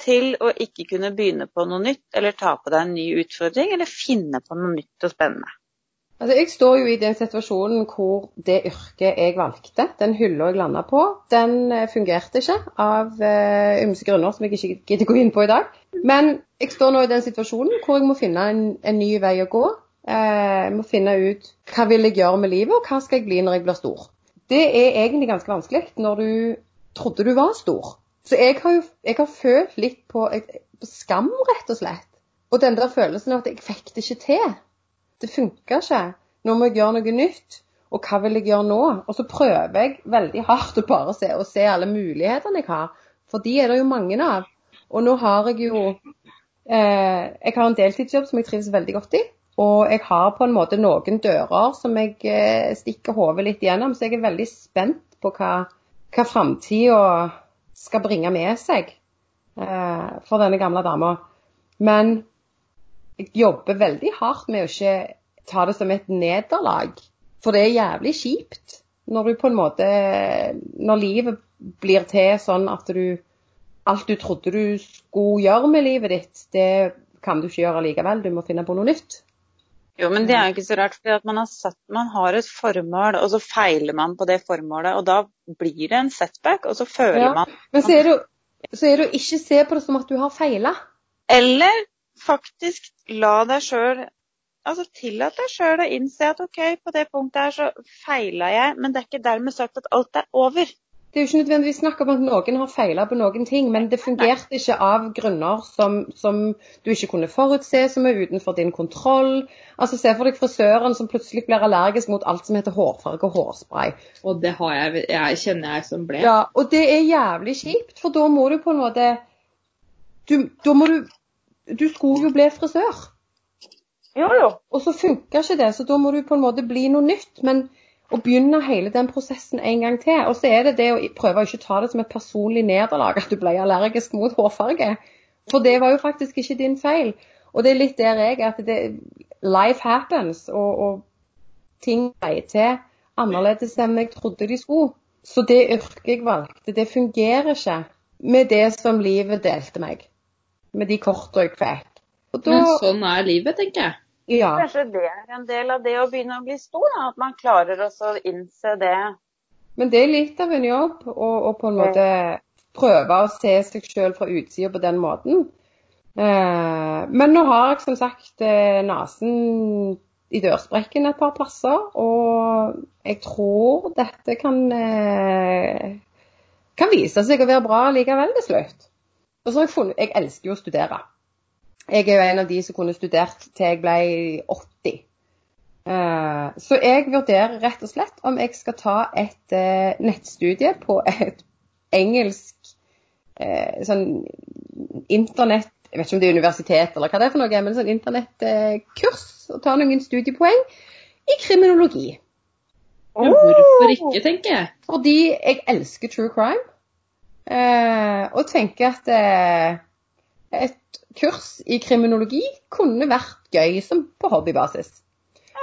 til 0.00 0.32
å 0.40 0.48
ikke 0.64 0.86
kunne 0.94 1.12
begynne 1.16 1.46
på 1.52 1.66
noe 1.68 1.82
nytt, 1.84 2.06
eller 2.16 2.36
ta 2.36 2.56
på 2.56 2.72
deg 2.72 2.86
en 2.86 2.94
ny 2.96 3.06
utfordring, 3.20 3.74
eller 3.76 3.90
finne 3.90 4.40
på 4.40 4.56
noe 4.56 4.72
nytt 4.78 5.06
og 5.06 5.12
spennende. 5.12 5.59
Altså, 6.20 6.36
jeg 6.36 6.50
står 6.52 6.74
jo 6.76 6.88
i 6.92 6.98
den 7.00 7.14
situasjonen 7.16 7.86
hvor 7.88 8.26
det 8.46 8.58
yrket 8.68 9.16
jeg 9.16 9.36
valgte, 9.38 9.86
den 10.02 10.12
hylla 10.18 10.50
jeg 10.50 10.58
landa 10.60 10.82
på, 10.84 11.00
den 11.32 11.72
eh, 11.72 11.86
fungerte 11.88 12.42
ikke 12.42 12.58
av 12.76 13.14
uh, 13.16 14.02
grunner 14.04 14.34
som 14.36 14.44
jeg 14.44 14.58
ikke 14.58 14.74
gidder 14.90 15.08
gå 15.08 15.16
inn 15.16 15.32
på 15.32 15.46
i 15.46 15.48
dag. 15.48 15.70
Men 16.04 16.34
jeg 16.60 16.74
står 16.74 16.92
nå 16.92 17.06
i 17.06 17.08
den 17.08 17.24
situasjonen 17.24 17.80
hvor 17.86 17.96
jeg 17.96 18.10
må 18.10 18.18
finne 18.20 18.44
en, 18.52 18.62
en 18.84 19.00
ny 19.00 19.14
vei 19.22 19.38
å 19.40 19.48
gå. 19.48 19.64
Uh, 20.04 20.68
jeg 20.68 20.76
må 20.76 20.84
finne 20.92 21.16
ut 21.24 21.50
hva 21.72 21.88
vil 21.88 22.04
jeg 22.10 22.18
gjøre 22.20 22.44
med 22.44 22.52
livet, 22.52 22.76
og 22.76 22.84
hva 22.92 23.00
skal 23.00 23.22
jeg 23.22 23.28
bli 23.30 23.40
når 23.46 23.56
jeg 23.56 23.68
blir 23.70 23.80
stor. 23.80 24.06
Det 24.52 24.62
er 24.66 25.02
egentlig 25.06 25.32
ganske 25.32 25.56
vanskelig 25.56 25.86
når 26.04 26.20
du 26.20 26.30
trodde 27.00 27.24
du 27.24 27.32
var 27.38 27.56
stor. 27.56 27.94
Så 28.28 28.36
jeg 28.36 28.60
har 28.60 28.76
jo 28.76 28.88
jeg 29.08 29.16
har 29.16 29.36
følt 29.40 29.76
litt 29.80 30.02
på, 30.04 30.28
på 30.28 30.96
skam, 30.96 31.32
rett 31.54 31.72
og 31.72 31.80
slett. 31.80 32.10
Og 32.52 32.60
den 32.60 32.76
der 32.76 32.92
følelsen 32.92 33.32
av 33.32 33.40
at 33.40 33.54
jeg 33.54 33.62
fikk 33.64 33.94
det 33.94 34.04
ikke 34.04 34.24
til. 34.26 34.60
Det 35.20 35.30
funka 35.30 35.80
ikke. 35.80 36.04
Nå 36.46 36.56
må 36.56 36.68
jeg 36.68 36.78
gjøre 36.80 36.96
noe 36.98 37.16
nytt. 37.16 37.60
Og 37.90 38.06
hva 38.06 38.20
vil 38.22 38.38
jeg 38.38 38.46
gjøre 38.52 38.68
nå? 38.68 38.80
Og 39.10 39.16
så 39.16 39.26
prøver 39.28 39.76
jeg 39.76 39.98
veldig 40.08 40.44
hardt 40.46 40.78
å 40.78 40.86
bare 40.86 41.14
se, 41.16 41.32
å 41.34 41.46
se 41.46 41.66
alle 41.66 41.88
mulighetene 41.90 42.62
jeg 42.62 42.68
har. 42.70 42.94
For 43.30 43.42
de 43.42 43.56
er 43.60 43.70
det 43.70 43.80
jo 43.80 43.88
mange 43.88 44.18
av. 44.22 44.46
Og 44.90 45.04
nå 45.06 45.16
har 45.20 45.50
jeg 45.50 45.68
jo 45.68 45.82
eh, 45.90 47.24
Jeg 47.34 47.54
har 47.56 47.66
en 47.66 47.76
deltidsjobb 47.78 48.28
som 48.28 48.40
jeg 48.40 48.48
trives 48.48 48.72
veldig 48.72 48.96
godt 48.96 49.18
i. 49.18 49.24
Og 49.60 49.90
jeg 49.90 50.00
har 50.06 50.32
på 50.38 50.46
en 50.46 50.54
måte 50.54 50.78
noen 50.80 51.20
dører 51.22 51.74
som 51.76 51.98
jeg 51.98 52.16
eh, 52.30 52.70
stikker 52.78 53.16
hodet 53.18 53.46
litt 53.48 53.66
gjennom. 53.66 53.94
Så 53.94 54.06
jeg 54.06 54.18
er 54.18 54.26
veldig 54.28 54.48
spent 54.48 55.18
på 55.20 55.34
hva, 55.36 55.52
hva 56.14 56.26
framtida 56.26 57.02
skal 57.76 58.02
bringe 58.04 58.30
med 58.32 58.58
seg 58.60 58.94
eh, 59.58 60.10
for 60.28 60.42
denne 60.42 60.60
gamle 60.62 60.84
dama. 60.86 61.16
Men 61.82 62.20
jobber 63.34 63.78
veldig 63.80 64.12
hardt 64.20 64.48
med 64.48 64.66
å 64.66 64.70
ikke 64.70 65.14
ta 65.50 65.64
det 65.66 65.74
som 65.76 65.90
et 65.90 66.08
nederlag. 66.08 66.92
For 67.44 67.52
det 67.56 67.62
er 67.66 67.74
jævlig 67.78 68.14
kjipt 68.18 68.80
når 69.10 69.24
du 69.30 69.34
på 69.40 69.48
en 69.48 69.56
måte 69.56 69.86
Når 70.78 70.98
livet 71.00 71.38
blir 71.82 72.04
til 72.08 72.36
sånn 72.38 72.68
at 72.70 72.86
du 72.94 73.18
Alt 73.90 74.06
du 74.06 74.14
trodde 74.20 74.52
du 74.52 74.78
skulle 74.78 75.40
gjøre 75.42 75.68
med 75.72 75.82
livet 75.86 76.12
ditt, 76.12 76.42
det 76.52 76.92
kan 77.24 77.40
du 77.40 77.48
ikke 77.48 77.62
gjøre 77.64 77.80
likevel. 77.82 78.20
Du 78.22 78.28
må 78.30 78.42
finne 78.46 78.62
på 78.68 78.74
noe 78.76 78.84
nytt. 78.86 79.22
Jo, 79.98 80.10
men 80.12 80.26
det 80.28 80.36
er 80.36 80.46
jo 80.50 80.52
ikke 80.54 80.64
så 80.68 80.76
rart, 80.78 80.94
for 81.00 81.24
man 81.26 81.40
har, 81.40 81.72
man 81.96 82.10
har 82.12 82.36
et 82.38 82.46
formål, 82.48 83.16
og 83.18 83.30
så 83.32 83.40
feiler 83.42 83.96
man 83.96 84.14
på 84.20 84.28
det 84.28 84.38
formålet. 84.46 84.94
Og 85.00 85.04
da 85.08 85.16
blir 85.58 85.88
det 85.90 85.96
en 85.96 86.12
setback, 86.12 86.68
og 86.70 86.76
så 86.76 86.86
føler 86.86 87.24
Ja. 87.24 87.32
man 87.34 87.50
Men 87.72 87.82
så 87.82 87.92
er 87.96 88.02
det, 88.04 88.12
jo- 88.12 88.76
så 88.76 88.86
er 88.92 88.96
det 88.96 89.08
å 89.08 89.14
ikke 89.18 89.38
se 89.40 89.64
på 89.64 89.74
det 89.74 89.82
som 89.82 89.96
at 89.96 90.08
du 90.08 90.16
har 90.20 90.30
feila. 90.30 90.74
Eller 91.28 91.84
faktisk 92.22 92.90
la 93.22 93.44
deg 93.48 93.64
sjøl 93.64 94.06
Altså 94.68 94.84
tillat 94.92 95.38
deg 95.40 95.48
sjøl 95.48 95.80
å 95.80 95.88
innse 95.88 96.26
at 96.34 96.40
OK, 96.44 96.58
på 96.84 96.92
det 96.92 97.06
punktet 97.08 97.46
her 97.46 97.54
så 97.56 97.86
feila 98.04 98.50
jeg, 98.52 98.74
men 98.76 98.92
det 98.92 99.00
er 99.00 99.06
ikke 99.08 99.22
dermed 99.24 99.56
sagt 99.56 99.80
at 99.80 99.88
alt 99.96 100.18
er 100.20 100.26
over. 100.36 100.68
Det 101.10 101.18
er 101.18 101.24
jo 101.24 101.26
ikke 101.26 101.38
nødvendigvis 101.38 101.78
snakk 101.80 102.00
om 102.04 102.10
at 102.12 102.20
noen 102.22 102.56
har 102.60 102.68
feila 102.70 103.04
på 103.10 103.16
noen 103.18 103.46
ting, 103.48 103.70
men 103.74 103.88
det 103.90 103.98
fungerte 103.98 104.54
ikke 104.54 104.76
av 104.86 105.08
grunner 105.16 105.64
som, 105.66 105.96
som 106.14 106.36
du 106.86 106.90
ikke 106.92 107.08
kunne 107.10 107.30
forutse, 107.32 107.80
som 107.90 108.06
er 108.06 108.20
utenfor 108.20 108.54
din 108.54 108.70
kontroll. 108.70 109.48
Altså 109.74 109.98
Se 109.98 110.12
for 110.14 110.28
deg 110.28 110.38
frisøren 110.38 110.94
som 110.94 111.08
plutselig 111.10 111.48
blir 111.48 111.66
allergisk 111.66 112.12
mot 112.12 112.22
alt 112.30 112.46
som 112.46 112.60
heter 112.60 112.76
hårfarge 112.76 113.26
og 113.26 113.34
hårspray. 113.40 113.96
Og 114.22 114.38
det 114.44 114.54
har 114.60 114.76
jeg, 114.76 115.04
jeg 115.10 115.40
kjenner 115.42 115.74
jeg 115.74 115.88
som 115.88 116.06
ble. 116.06 116.22
Ja, 116.22 116.44
Og 116.54 116.70
det 116.70 116.84
er 116.92 117.02
jævlig 117.02 117.56
kjipt, 117.64 117.98
for 117.98 118.14
da 118.14 118.28
må 118.30 118.46
du 118.52 118.60
på 118.62 118.70
en 118.76 118.84
måte 118.84 119.10
du, 120.30 120.46
Da 120.62 120.76
må 120.78 120.86
du 120.86 121.00
Du 121.78 121.88
skulle 121.88 122.26
jo 122.26 122.32
bli 122.34 122.48
frisør. 122.52 123.04
Jo, 124.18 124.28
jo. 124.34 124.48
Og 124.70 124.82
så 124.82 124.92
funka 124.96 125.42
ikke 125.42 125.58
det, 125.60 125.74
så 125.74 125.86
da 125.86 125.96
må 125.96 126.10
du 126.10 126.22
på 126.26 126.34
en 126.34 126.42
måte 126.42 126.66
bli 126.66 126.88
noe 126.90 127.04
nytt. 127.06 127.42
Men 127.46 127.68
å 128.10 128.18
begynne 128.18 128.58
hele 128.66 128.90
den 128.90 129.08
prosessen 129.10 129.60
en 129.62 129.84
gang 129.84 129.98
til. 130.02 130.24
Og 130.26 130.34
så 130.36 130.50
er 130.50 130.66
det 130.66 130.76
det 130.80 130.88
å 130.92 131.00
prøve 131.16 131.42
å 131.42 131.48
ikke 131.48 131.62
ta 131.62 131.80
det 131.82 131.92
som 131.92 132.02
et 132.02 132.10
personlig 132.10 132.64
nederlag 132.66 133.20
at 133.20 133.30
du 133.30 133.38
ble 133.38 133.54
allergisk 133.62 134.16
mot 134.18 134.34
hårfarge. 134.34 134.96
For 135.50 135.62
det 135.62 135.78
var 135.82 135.94
jo 135.94 136.02
faktisk 136.02 136.38
ikke 136.42 136.58
din 136.58 136.76
feil. 136.78 137.14
Og 137.54 137.64
det 137.64 137.72
er 137.72 137.80
litt 137.80 137.98
der 137.98 138.18
jeg 138.18 138.38
er, 138.38 138.52
at 138.52 138.66
det, 138.66 138.78
life 139.42 139.82
happens, 139.82 140.48
og, 140.48 140.78
og 140.78 141.82
ting 141.82 142.10
ble 142.20 142.42
til 142.50 142.78
annerledes 143.18 143.78
enn 143.78 143.98
jeg 143.98 144.12
trodde 144.14 144.50
de 144.50 144.58
skulle. 144.58 144.92
Så 145.26 145.44
det 145.46 145.66
yrket 145.74 146.06
jeg 146.08 146.24
valgte, 146.24 146.72
det 146.72 146.88
fungerer 146.88 147.52
ikke 147.52 147.82
med 148.20 148.48
det 148.48 148.66
som 148.78 149.02
livet 149.04 149.42
delte 149.44 149.82
meg. 149.82 150.06
Med 150.72 150.90
de 150.90 150.98
kortene 151.02 151.48
jeg 151.48 151.56
fikk. 151.58 151.88
Og 152.34 152.44
da, 152.44 152.52
Men 152.54 152.68
sånn 152.82 153.02
er 153.10 153.24
livet, 153.26 153.56
tenker 153.58 153.82
jeg. 153.82 153.96
ja. 154.38 154.52
Kanskje 154.60 154.84
det 154.92 155.06
er 155.08 155.34
en 155.34 155.46
del 155.48 155.72
av 155.74 155.82
det 155.82 155.96
å 155.98 156.06
begynne 156.10 156.38
å 156.38 156.44
bli 156.46 156.58
stor, 156.60 156.86
da, 156.94 157.08
at 157.10 157.18
man 157.18 157.34
klarer 157.38 157.80
også 157.86 158.12
å 158.12 158.20
innse 158.22 158.76
det. 158.78 158.98
Men 159.80 159.90
det 159.90 160.02
er 160.04 160.12
litt 160.12 160.40
av 160.42 160.52
en 160.54 160.66
jobb 160.66 161.08
å 161.10 161.30
å 161.50 161.54
på 161.58 161.70
en 161.70 161.80
måte 161.80 162.04
prøve 162.76 163.22
å 163.24 163.30
se 163.32 163.56
seg 163.66 163.86
sjøl 163.86 164.14
fra 164.14 164.28
utsida 164.30 164.70
på 164.70 164.82
den 164.82 165.00
måten. 165.02 165.48
Eh, 166.18 167.00
men 167.08 167.34
nå 167.34 167.44
har 167.48 167.72
jeg 167.72 167.82
som 167.86 167.96
sagt 167.98 168.42
eh, 168.44 168.80
nesen 168.86 169.96
i 170.30 170.42
dørsprekken 170.42 171.08
et 171.10 171.18
par 171.18 171.32
plasser, 171.34 171.88
og 171.98 172.82
jeg 173.06 173.18
tror 173.24 173.90
dette 173.96 174.36
kan 174.38 174.60
eh, 174.74 175.98
kan 176.78 176.92
vise 176.92 177.24
seg 177.26 177.42
å 177.42 177.48
være 177.48 177.66
bra 177.66 177.82
likevel 177.94 178.34
til 178.38 178.46
slutt. 178.46 178.89
Og 179.44 179.52
så 179.52 179.58
har 179.58 179.66
jeg 179.66 179.74
funnet 179.74 179.98
Jeg 179.98 180.12
elsker 180.20 180.50
jo 180.50 180.56
å 180.56 180.60
studere. 180.60 180.98
Jeg 181.90 182.06
er 182.08 182.18
jo 182.20 182.26
en 182.32 182.42
av 182.44 182.50
de 182.50 182.60
som 182.62 182.76
kunne 182.76 182.94
studert 182.94 183.48
til 183.56 183.66
jeg 183.66 183.80
ble 183.82 183.94
80. 184.46 185.00
Eh, 185.90 186.46
Så 186.60 186.78
jeg 186.82 187.08
vurderer 187.08 187.58
rett 187.62 187.82
og 187.82 187.90
slett 187.90 188.22
om 188.22 188.38
jeg 188.38 188.54
skal 188.54 188.76
ta 188.78 188.96
et 189.16 189.56
eh, 189.56 189.96
nettstudie 190.02 190.74
på 190.82 191.00
et 191.08 191.42
engelsk 191.96 192.74
eh, 193.40 193.80
sånn 193.88 194.04
internett 195.10 195.72
Jeg 195.90 195.98
vet 195.98 196.06
ikke 196.06 196.16
om 196.16 196.20
det 196.22 196.28
er 196.28 196.36
universitet 196.36 196.96
eller 196.96 197.10
hva 197.10 197.18
det 197.18 197.26
er 197.26 197.32
for 197.34 197.42
noe, 197.42 197.62
men 197.66 197.74
sånn 197.74 197.88
internettkurs. 197.90 199.24
Og 199.50 199.62
ta 199.64 199.72
noen 199.74 199.98
studiepoeng 200.04 200.60
i 201.26 201.38
kriminologi. 201.42 202.12
Men 203.18 203.34
hvorfor 203.34 203.90
ikke, 203.90 204.20
tenker 204.22 204.54
jeg. 204.54 204.68
Fordi 204.86 205.16
jeg 205.32 205.64
elsker 205.72 206.12
true 206.12 206.30
crime. 206.30 206.62
Eh, 207.46 208.24
og 208.36 208.46
tenker 208.50 208.92
at 208.92 209.08
eh, 209.10 209.78
et 210.52 211.00
kurs 211.18 211.60
i 211.66 211.80
kriminologi 211.82 212.42
kunne 212.72 213.08
vært 213.10 213.48
gøy 213.54 213.80
som 213.84 214.04
på 214.20 214.30
hobbybasis. 214.32 214.90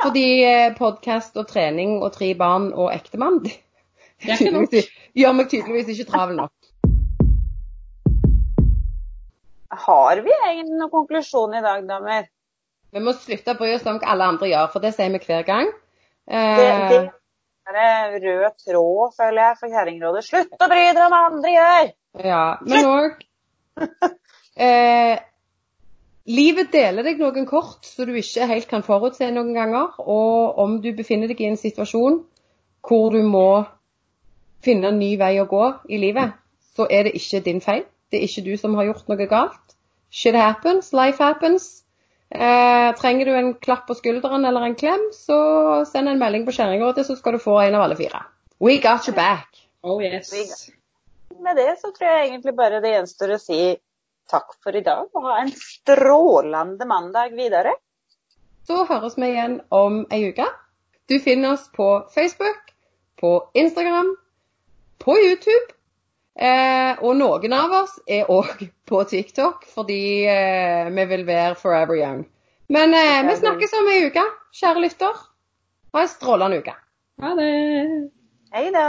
Fordi 0.02 0.26
eh, 0.46 0.74
podkast 0.78 1.38
og 1.40 1.48
trening 1.50 1.98
og 2.02 2.12
tre 2.18 2.34
barn 2.38 2.70
og 2.74 2.92
ektemann 2.94 3.42
det 3.46 3.56
Det 4.72 4.84
gjør 5.18 5.36
meg 5.38 5.50
tydeligvis 5.52 5.94
ikke 5.94 6.12
travel 6.12 6.40
nok. 6.42 6.54
Har 9.78 10.22
vi 10.26 10.34
egentlig 10.34 10.78
noen 10.78 10.92
konklusjon 10.94 11.54
i 11.58 11.62
dag, 11.62 11.84
damer? 11.86 12.30
Vi 12.94 13.04
må 13.04 13.14
slutte 13.14 13.54
å 13.54 13.60
bry 13.60 13.74
oss 13.76 13.86
om 13.86 14.00
hva 14.00 14.14
alle 14.14 14.30
andre 14.32 14.50
gjør, 14.50 14.70
for 14.74 14.84
det 14.84 14.94
sier 14.96 15.12
vi 15.14 15.22
hver 15.22 15.44
gang. 15.46 15.70
Eh, 16.28 16.90
Det, 16.90 17.02
det 17.76 17.88
Det 18.14 18.24
er 18.24 18.42
rød 18.42 18.52
tråd, 18.66 19.14
føler 19.18 19.42
jeg, 19.42 19.58
for 19.60 19.74
Kjerringrådet. 19.74 20.24
Slutt 20.26 20.62
å 20.64 20.70
bry 20.72 20.84
dere 20.88 21.08
om 21.08 21.16
hva 21.16 21.24
andre 21.30 21.54
gjør! 21.54 21.90
Ja, 22.24 22.44
men 22.66 22.88
òg 22.90 23.26
eh, 24.68 25.20
Livet 26.28 26.74
deler 26.74 27.06
deg 27.08 27.22
noen 27.22 27.46
kort 27.48 27.88
så 27.88 28.04
du 28.04 28.12
ikke 28.20 28.48
helt 28.50 28.68
kan 28.68 28.84
forutse 28.84 29.30
noen 29.32 29.54
ganger. 29.56 29.94
Og 30.04 30.58
om 30.60 30.80
du 30.84 30.90
befinner 30.96 31.32
deg 31.32 31.40
i 31.40 31.48
en 31.48 31.60
situasjon 31.60 32.20
hvor 32.88 33.14
du 33.14 33.22
må 33.24 33.64
finne 34.64 34.92
en 34.92 35.00
ny 35.00 35.14
vei 35.20 35.38
å 35.40 35.48
gå 35.48 35.64
i 35.88 36.00
livet, 36.02 36.36
så 36.76 36.88
er 36.92 37.08
det 37.08 37.16
ikke 37.20 37.44
din 37.46 37.64
feil. 37.64 37.86
Det 38.12 38.20
er 38.20 38.28
ikke 38.28 38.44
du 38.44 38.54
som 38.60 38.76
har 38.76 38.90
gjort 38.90 39.08
noe 39.12 39.28
galt. 39.28 39.76
Shit 40.12 40.36
happens, 40.36 40.92
life 40.96 41.24
happens. 41.24 41.84
Eh, 42.30 42.96
trenger 43.00 43.26
du 43.26 43.36
en 43.36 43.54
klapp 43.54 43.88
på 43.88 43.96
skulderen 43.96 44.46
eller 44.46 44.62
en 44.62 44.76
klem, 44.76 45.10
så 45.14 45.38
send 45.88 46.10
en 46.10 46.20
melding 46.20 46.46
på 46.46 46.52
Kjerringrådet, 46.52 47.06
så 47.08 47.16
skal 47.16 47.38
du 47.38 47.40
få 47.40 47.60
en 47.62 47.76
av 47.76 47.86
alle 47.86 47.96
fire. 47.96 48.26
We 48.60 48.78
got 48.84 49.08
you 49.08 49.16
back. 49.16 49.48
Oh 49.82 50.04
yes. 50.04 50.34
Med 51.40 51.56
det 51.56 51.78
så 51.80 51.92
tror 51.96 52.10
jeg 52.10 52.28
egentlig 52.28 52.56
bare 52.58 52.82
det 52.84 52.92
gjenstår 52.96 53.36
å 53.36 53.40
si 53.40 53.62
takk 54.28 54.58
for 54.64 54.76
i 54.76 54.84
dag, 54.84 55.08
og 55.16 55.28
ha 55.30 55.38
en 55.40 55.52
strålende 55.56 56.88
mandag 56.90 57.36
videre. 57.38 57.78
Så 58.68 58.84
høres 58.90 59.16
vi 59.16 59.30
igjen 59.32 59.62
om 59.72 60.02
ei 60.12 60.26
uke. 60.28 60.48
Du 61.08 61.16
finner 61.24 61.54
oss 61.56 61.70
på 61.72 61.88
Facebook, 62.12 62.74
på 63.22 63.32
Instagram, 63.56 64.10
på 65.00 65.16
YouTube. 65.16 65.77
Eh, 66.38 67.00
og 67.02 67.16
noen 67.18 67.54
av 67.58 67.72
oss 67.80 67.96
er 68.06 68.30
òg 68.30 68.60
på 68.90 69.04
TikTok, 69.10 69.66
fordi 69.74 70.02
eh, 70.30 70.90
vi 70.94 71.08
vil 71.10 71.26
være 71.28 71.56
forever 71.58 71.98
young. 71.98 72.26
Men 72.70 72.94
eh, 72.94 73.24
vi 73.26 73.40
snakkes 73.40 73.74
om 73.80 73.90
ei 73.94 74.04
uke, 74.10 74.26
kjære 74.60 74.84
lytter. 74.84 75.24
Ha 75.96 76.04
en 76.04 76.12
strålende 76.12 76.62
uke. 76.62 76.76
Ha 77.24 77.34
det. 77.40 77.50
Hei 78.54 78.70
da! 78.76 78.88